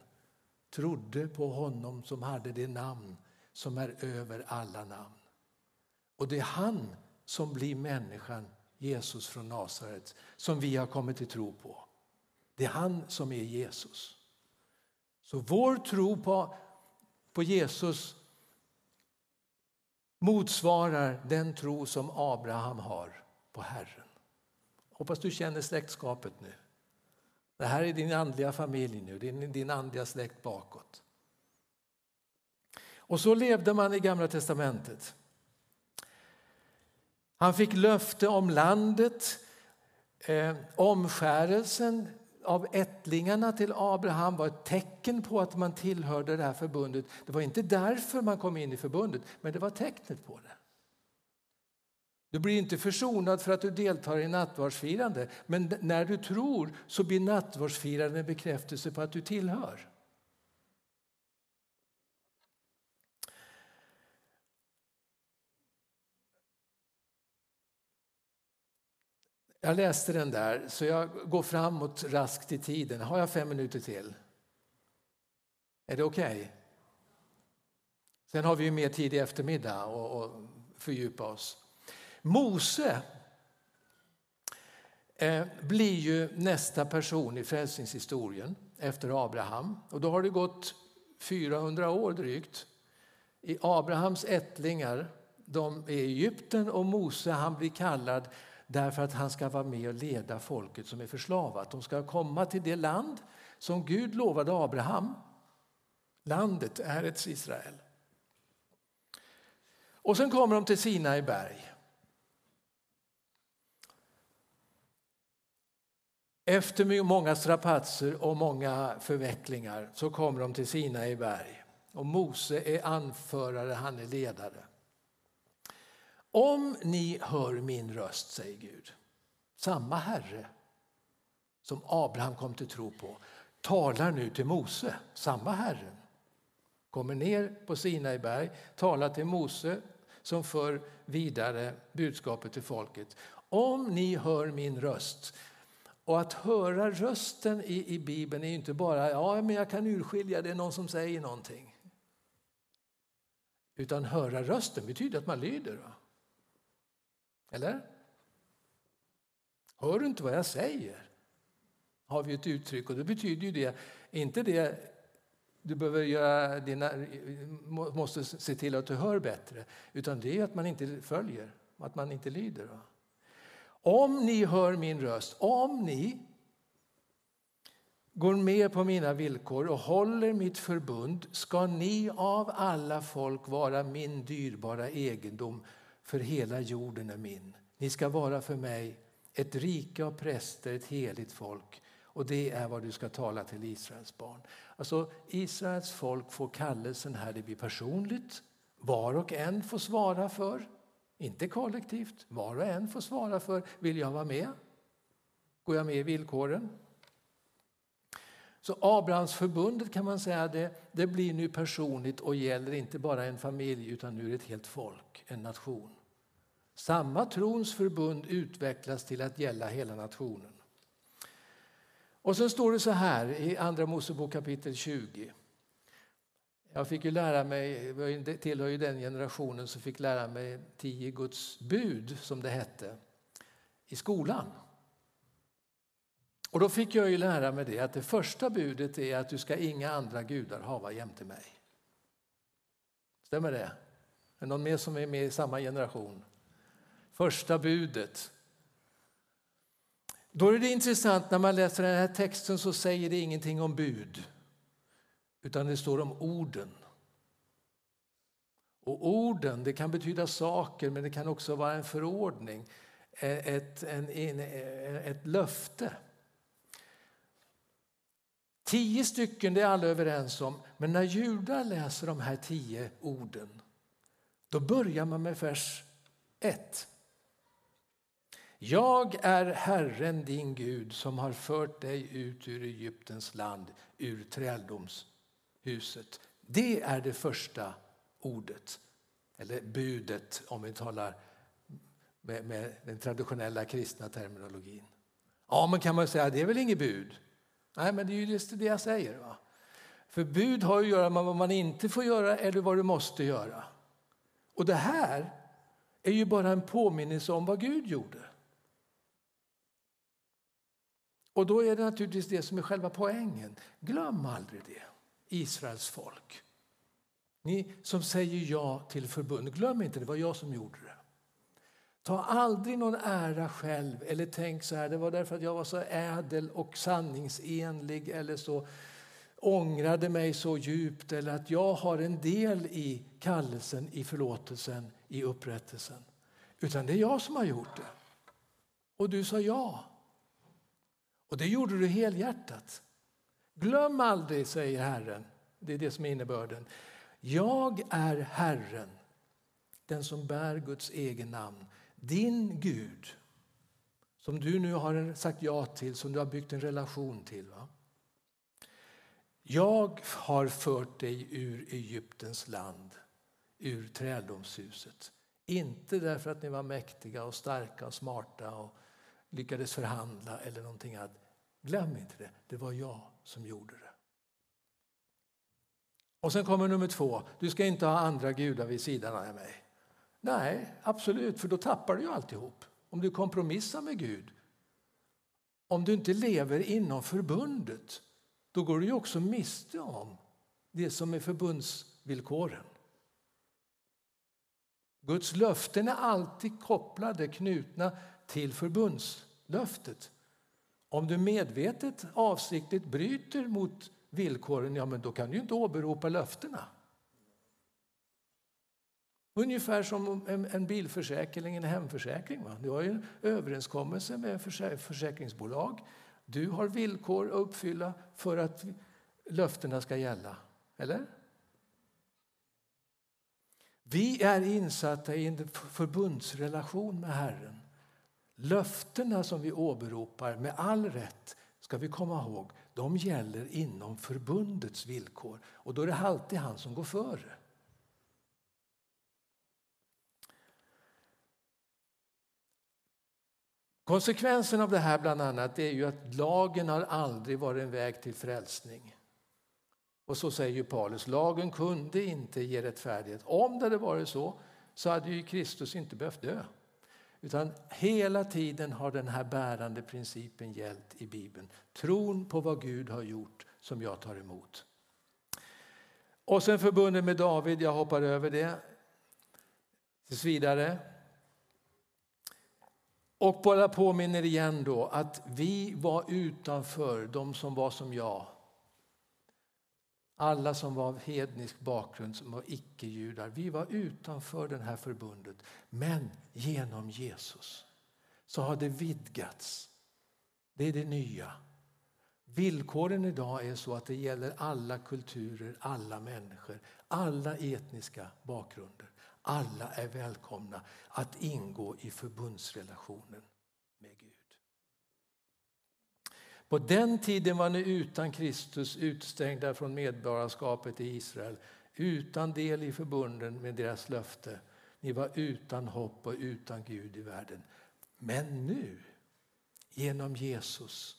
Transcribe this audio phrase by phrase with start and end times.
[0.70, 3.16] trodde på honom som hade det namn
[3.53, 5.14] som är över alla namn.
[6.16, 8.47] Och det är han som blir människan,
[8.78, 11.85] Jesus från Nasaret, som vi har kommit till tro på.
[12.55, 14.22] Det är han som är Jesus.
[15.23, 16.55] Så vår tro på,
[17.33, 18.16] på Jesus
[20.18, 24.09] motsvarar den tro som Abraham har på Herren.
[24.93, 26.53] Hoppas du känner släktskapet nu.
[27.57, 31.03] Det här är din andliga familj nu, din, din andliga släkt bakåt.
[32.97, 35.14] Och så levde man i Gamla testamentet.
[37.37, 39.39] Han fick löfte om landet.
[40.18, 42.09] Eh, omskärelsen
[42.45, 47.05] av ättlingarna till Abraham var ett tecken på att man tillhörde det här förbundet.
[47.26, 50.53] Det var inte därför man kom in i förbundet, men det var tecknet på det.
[52.30, 57.05] Du blir inte försonad för att du deltar i nattvardsfirande, men när du tror så
[57.05, 59.91] blir nattvardsfirande en bekräftelse på att du tillhör.
[69.64, 73.00] Jag läste den där, så jag går framåt raskt i tiden.
[73.00, 74.14] Har jag fem minuter till?
[75.86, 76.36] Är det okej?
[76.36, 76.48] Okay?
[78.32, 80.30] Sen har vi ju mer tid i eftermiddag och, och
[80.76, 81.58] fördjupa oss.
[82.22, 83.02] Mose
[85.16, 89.78] eh, blir ju nästa person i frälsningshistorien efter Abraham.
[89.90, 90.74] Och då har det gått
[91.20, 92.66] 400 år drygt.
[93.40, 98.28] I Abrahams ättlingar, de är i Egypten och Mose han blir kallad
[98.73, 101.70] därför att han ska vara med och leda folket som är förslavat.
[101.70, 103.20] De ska komma till det land
[103.59, 105.14] som Gud lovade Abraham.
[106.25, 107.75] Landet är ett Israel.
[109.95, 111.68] Och sen kommer de till Sinai berg.
[116.45, 121.64] Efter många strapatser och många förvecklingar så kommer de till Sinai berg.
[121.93, 124.64] Och Mose är anförare, han är ledare.
[126.35, 128.93] Om ni hör min röst, säger Gud,
[129.57, 130.47] samma Herre
[131.62, 133.18] som Abraham kom till tro på,
[133.61, 135.97] talar nu till Mose, samma Herre.
[136.91, 139.83] Kommer ner på Sinai berg, talar till Mose
[140.22, 143.16] som för vidare budskapet till folket.
[143.49, 145.35] Om ni hör min röst.
[146.05, 150.43] Och att höra rösten i, i Bibeln är inte bara ja, men jag kan urskilja
[150.43, 151.76] det är någon som säger någonting.
[153.76, 155.78] Utan höra rösten betyder att man lyder.
[157.53, 157.80] Eller?
[159.76, 161.07] Hör du inte vad jag säger?
[162.07, 163.76] Har vi ett uttryck och det betyder ju det,
[164.11, 164.92] inte det
[165.62, 166.90] du behöver göra dina,
[167.68, 171.94] måste se till att du hör bättre, utan det är att man inte följer, att
[171.94, 172.68] man inte lyder.
[173.82, 176.18] Om ni hör min röst, om ni
[178.12, 183.82] går med på mina villkor och håller mitt förbund ska ni av alla folk vara
[183.82, 185.64] min dyrbara egendom
[186.12, 187.56] för hela jorden är min.
[187.78, 188.96] Ni ska vara för mig
[189.34, 191.82] ett rike av präster, ett heligt folk.
[192.02, 194.40] Och det är vad du ska tala till Israels barn.
[194.76, 198.42] Alltså Israels folk får kallelsen här, det blir personligt.
[198.76, 200.68] Var och en får svara för,
[201.18, 204.48] inte kollektivt, var och en får svara för, vill jag vara med?
[205.64, 206.68] Går jag med i villkoren?
[208.60, 213.38] Så Abrahamsförbundet kan man säga det, det blir nu personligt och gäller inte bara en
[213.38, 215.90] familj utan nu är det ett helt folk, en nation.
[216.75, 220.53] Samma trons förbund utvecklas till att gälla hela nationen.
[222.23, 225.33] Och sen står det så här i Andra Mosebok kapitel 20.
[226.73, 231.11] Jag fick ju lära mig, jag tillhör ju den generationen som fick lära mig tio
[231.11, 232.97] Guds bud, som det hette,
[233.89, 234.53] i skolan.
[236.51, 239.39] Och då fick jag ju lära mig det att det första budet är att du
[239.39, 241.45] ska inga andra gudar hava jämte mig.
[243.23, 243.59] Stämmer det?
[243.59, 243.77] Är
[244.39, 246.25] det någon mer som är med i samma generation?
[247.12, 248.32] Första budet.
[250.30, 253.76] Då är det intressant när man läser den här texten så säger det ingenting om
[253.76, 254.24] bud.
[255.42, 256.74] Utan det står om orden.
[258.84, 262.68] Och orden det kan betyda saker men det kan också vara en förordning,
[263.12, 265.96] eh, ett, en, eh, ett löfte.
[268.64, 270.62] Tio stycken, det är alla överens om.
[270.76, 273.62] Men när judar läser de här tio orden
[274.48, 275.84] då börjar man med vers
[276.40, 276.88] 1.
[278.64, 286.20] Jag är Herren din Gud som har fört dig ut ur Egyptens land, ur träldomshuset.
[286.40, 287.74] Det är det första
[288.20, 288.80] ordet,
[289.36, 291.14] eller budet om vi talar
[292.20, 294.84] med, med den traditionella kristna terminologin.
[295.48, 297.16] Ja, men kan man säga det är väl inget bud?
[297.76, 299.18] Nej, men det är ju just det jag säger.
[299.18, 299.38] Va?
[300.08, 303.24] För bud har att göra med vad man inte får göra eller vad du måste
[303.24, 303.64] göra.
[304.54, 305.30] Och det här
[306.02, 308.18] är ju bara en påminnelse om vad Gud gjorde.
[311.33, 313.57] Och då är det naturligtvis det som är själva poängen.
[313.80, 314.83] Glöm aldrig det,
[315.28, 316.43] Israels folk.
[317.43, 320.93] Ni som säger ja till förbund, glöm inte det var jag som gjorde det.
[322.03, 325.64] Ta aldrig någon ära själv eller tänk så här, det var därför att jag var
[325.64, 328.66] så ädel och sanningsenlig eller så
[329.37, 335.22] ångrade mig så djupt eller att jag har en del i kallelsen, i förlåtelsen, i
[335.22, 336.05] upprättelsen.
[336.61, 337.87] Utan det är jag som har gjort det.
[338.97, 339.85] Och du sa ja.
[341.33, 342.83] Och det gjorde du helhjärtat.
[343.55, 345.24] Glöm aldrig, säger Herren.
[345.59, 346.66] Det är det som är innebörden.
[347.20, 348.91] Jag är Herren,
[349.87, 351.66] den som bär Guds egen namn.
[351.95, 353.16] Din Gud,
[354.20, 357.51] som du nu har sagt ja till, som du har byggt en relation till.
[357.51, 357.68] Va?
[359.43, 362.95] Jag har fört dig ur Egyptens land,
[363.59, 365.12] ur träldomshuset.
[365.47, 368.76] Inte därför att ni var mäktiga och starka och smarta och
[369.33, 371.18] lyckades förhandla eller någonting annat.
[371.62, 373.91] Glöm inte det, det var jag som gjorde det.
[376.20, 379.64] Och sen kommer nummer två, du ska inte ha andra gudar vid sidan av mig.
[380.20, 382.64] Nej, absolut, för då tappar du ju alltihop.
[382.91, 384.33] Om du kompromissar med Gud.
[385.68, 388.03] Om du inte lever inom förbundet,
[388.53, 390.16] då går du ju också miste om
[390.70, 392.64] det som är förbundsvillkoren.
[395.01, 397.97] Guds löften är alltid kopplade, knutna
[398.27, 400.11] till förbundslöftet.
[400.89, 406.64] Om du medvetet, avsiktligt bryter mot villkoren, ja men då kan du inte åberopa löftena.
[409.35, 412.45] Ungefär som en, en bilförsäkring, en hemförsäkring.
[412.45, 412.57] Va?
[412.61, 414.43] Du har ju en överenskommelse med
[414.81, 415.81] försäkringsbolag.
[416.25, 418.64] Du har villkor att uppfylla för att
[419.31, 420.37] löftena ska gälla.
[420.77, 421.07] Eller?
[423.83, 427.61] Vi är insatta i en förbundsrelation med Herren.
[428.45, 434.86] Löftena som vi åberopar med all rätt ska vi komma ihåg, de gäller inom förbundets
[434.86, 435.40] villkor.
[435.45, 437.36] Och då är det alltid han som går före.
[443.84, 448.03] Konsekvensen av det här bland annat är ju att lagen har aldrig varit en väg
[448.03, 448.97] till frälsning.
[450.05, 453.22] Och så säger ju Paulus, lagen kunde inte ge rättfärdighet.
[453.24, 454.34] Om det hade varit så,
[454.74, 456.45] så hade ju Kristus inte behövt dö.
[457.25, 461.49] Utan hela tiden har den här bärande principen gällt i Bibeln.
[461.73, 464.66] Tron på vad Gud har gjort som jag tar emot.
[466.25, 468.55] Och sen förbundet med David, jag hoppar över det
[470.09, 470.79] tills vidare.
[473.18, 478.27] Och bara påminner igen då att vi var utanför, de som var som jag.
[480.23, 483.29] Alla som var av hednisk bakgrund, som var icke-judar.
[483.29, 485.37] Vi var utanför det här förbundet.
[485.70, 487.64] Men genom Jesus
[488.27, 489.70] så har det vidgats.
[490.55, 491.33] Det är det nya.
[492.25, 498.91] Villkoren idag är så att det gäller alla kulturer, alla människor, alla etniska bakgrunder.
[499.23, 503.23] Alla är välkomna att ingå i förbundsrelationen
[503.79, 504.12] med Gud.
[506.53, 511.36] På den tiden var ni utan Kristus utstängda från medborgarskapet i Israel,
[511.74, 514.40] utan del i förbunden med deras löfte.
[514.80, 517.42] Ni var utan hopp och utan Gud i världen.
[517.98, 518.78] Men nu,
[519.74, 520.96] genom Jesus,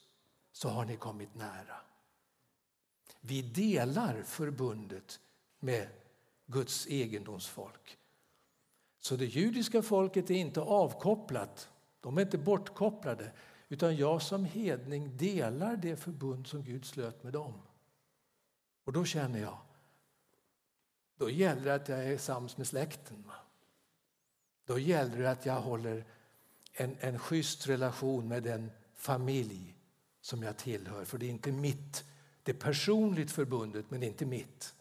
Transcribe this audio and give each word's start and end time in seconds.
så 0.51 0.69
har 0.69 0.85
ni 0.85 0.95
kommit 0.95 1.35
nära. 1.35 1.77
Vi 3.21 3.41
delar 3.41 4.23
förbundet 4.23 5.19
med 5.59 5.87
Guds 6.45 6.87
egendomsfolk. 6.87 7.97
Så 8.99 9.15
det 9.15 9.25
judiska 9.25 9.81
folket 9.81 10.29
är 10.29 10.35
inte 10.35 10.61
avkopplat, 10.61 11.69
de 12.01 12.17
är 12.17 12.21
inte 12.21 12.37
bortkopplade. 12.37 13.31
Utan 13.73 13.95
jag 13.95 14.21
som 14.21 14.45
hedning 14.45 15.17
delar 15.17 15.77
det 15.77 15.95
förbund 15.95 16.47
som 16.47 16.63
Gud 16.63 16.85
slöt 16.85 17.23
med 17.23 17.33
dem. 17.33 17.53
Och 18.83 18.93
då 18.93 19.05
känner 19.05 19.39
jag, 19.39 19.57
då 21.17 21.29
gäller 21.29 21.63
det 21.63 21.75
att 21.75 21.89
jag 21.89 22.05
är 22.05 22.17
sams 22.17 22.57
med 22.57 22.67
släkten. 22.67 23.31
Då 24.65 24.79
gäller 24.79 25.17
det 25.17 25.31
att 25.31 25.45
jag 25.45 25.61
håller 25.61 26.05
en, 26.73 26.97
en 26.99 27.19
schysst 27.19 27.67
relation 27.67 28.27
med 28.27 28.43
den 28.43 28.71
familj 28.95 29.77
som 30.21 30.43
jag 30.43 30.57
tillhör. 30.57 31.05
För 31.05 31.17
det 31.17 31.25
är 31.25 31.29
inte 31.29 31.51
mitt, 31.51 32.03
det 32.43 32.51
är 32.51 32.59
personligt 32.59 33.31
förbundet 33.31 33.85
men 33.89 33.99
det 33.99 34.05
är 34.05 34.09
inte 34.09 34.25
mitt. 34.25 34.75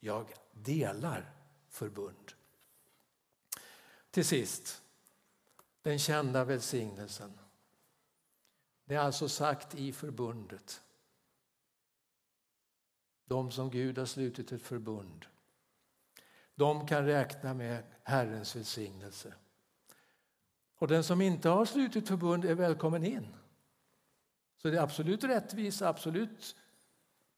Jag 0.00 0.26
delar 0.52 1.32
förbund. 1.68 2.32
Till 4.10 4.24
sist, 4.24 4.82
den 5.82 5.98
kända 5.98 6.44
välsignelsen. 6.44 7.38
Det 8.86 8.94
är 8.94 8.98
alltså 8.98 9.28
sagt 9.28 9.74
i 9.74 9.92
förbundet. 9.92 10.82
De 13.24 13.50
som 13.50 13.70
Gud 13.70 13.98
har 13.98 14.06
slutit 14.06 14.52
ett 14.52 14.62
förbund. 14.62 15.26
De 16.54 16.86
kan 16.86 17.04
räkna 17.06 17.54
med 17.54 17.84
Herrens 18.02 18.56
välsignelse. 18.56 19.34
Och 20.78 20.88
den 20.88 21.04
som 21.04 21.20
inte 21.20 21.48
har 21.48 21.64
slutit 21.64 22.08
förbund 22.08 22.44
är 22.44 22.54
välkommen 22.54 23.04
in. 23.04 23.34
Så 24.56 24.68
det 24.68 24.76
är 24.76 24.82
absolut 24.82 25.24
rättvisa, 25.24 25.88
absolut 25.88 26.56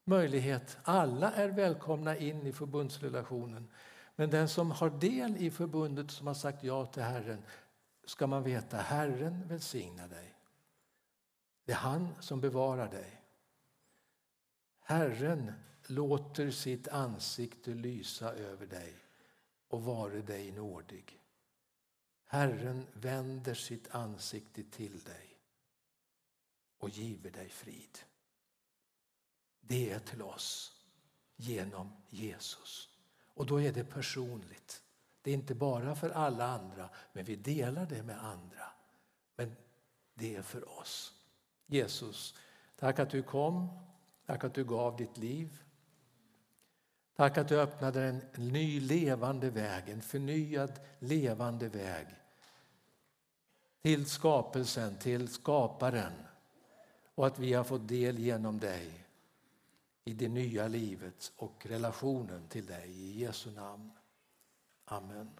möjlighet. 0.05 0.78
Alla 0.82 1.32
är 1.32 1.49
välkomna 1.49 2.16
in 2.16 2.46
i 2.46 2.53
förbundsrelationen. 2.53 3.70
Men 4.16 4.30
den 4.30 4.49
som 4.49 4.70
har 4.70 4.90
del 4.90 5.36
i 5.36 5.51
förbundet, 5.51 6.11
som 6.11 6.26
har 6.26 6.34
sagt 6.34 6.64
ja 6.64 6.86
till 6.86 7.03
Herren, 7.03 7.42
ska 8.05 8.26
man 8.26 8.42
veta, 8.42 8.76
Herren 8.76 9.49
välsignar 9.49 10.09
dig. 10.09 10.38
Det 11.69 11.73
är 11.73 11.77
han 11.77 12.14
som 12.21 12.41
bevarar 12.41 12.91
dig. 12.91 13.23
Herren 14.81 15.53
låter 15.87 16.51
sitt 16.51 16.89
ansikte 16.89 17.71
lysa 17.71 18.33
över 18.33 18.66
dig 18.66 18.95
och 19.69 19.83
vare 19.83 20.23
dig 20.23 20.53
nådig. 20.53 21.21
Herren 22.25 22.87
vänder 22.93 23.55
sitt 23.55 23.95
ansikte 23.95 24.64
till 24.64 25.01
dig 25.01 25.39
och 26.79 26.89
giver 26.89 27.31
dig 27.31 27.49
frid. 27.49 27.99
Det 29.61 29.91
är 29.91 29.99
till 29.99 30.23
oss 30.23 30.83
genom 31.37 31.93
Jesus. 32.09 32.89
Och 33.35 33.47
då 33.47 33.61
är 33.61 33.73
det 33.73 33.85
personligt. 33.85 34.83
Det 35.23 35.31
är 35.31 35.35
inte 35.35 35.55
bara 35.55 35.95
för 35.95 36.11
alla 36.11 36.47
andra, 36.47 36.91
men 37.12 37.25
vi 37.25 37.37
delar 37.37 37.87
det 37.87 38.03
med 38.03 38.25
andra. 38.25 38.73
Men 39.37 39.57
det 40.14 40.37
är 40.37 40.43
för 40.43 40.79
oss. 40.79 41.18
Jesus, 41.69 42.35
tack 42.77 42.99
att 42.99 43.11
du 43.11 43.23
kom, 43.23 43.69
tack 44.27 44.45
att 44.45 44.55
du 44.55 44.64
gav 44.64 44.97
ditt 44.97 45.19
liv. 45.19 45.62
Tack 47.16 47.39
att 47.39 47.49
du 47.49 47.61
öppnade 47.61 48.03
en 48.03 48.21
ny 48.35 48.81
levande 48.81 49.51
väg, 49.51 49.89
en 49.89 50.03
förnyad 50.03 50.81
levande 50.99 51.69
väg 51.69 52.07
till 53.83 54.07
skapelsen, 54.07 54.99
till 54.99 55.29
skaparen 55.29 56.12
och 57.14 57.27
att 57.27 57.39
vi 57.39 57.53
har 57.53 57.64
fått 57.64 57.89
del 57.89 58.19
genom 58.19 58.59
dig 58.59 59.07
i 60.05 60.12
det 60.12 60.29
nya 60.29 60.69
livet 60.69 61.33
och 61.37 61.66
relationen 61.66 62.49
till 62.49 62.66
dig. 62.66 62.91
I 62.91 63.21
Jesu 63.21 63.51
namn. 63.51 63.91
Amen. 64.85 65.31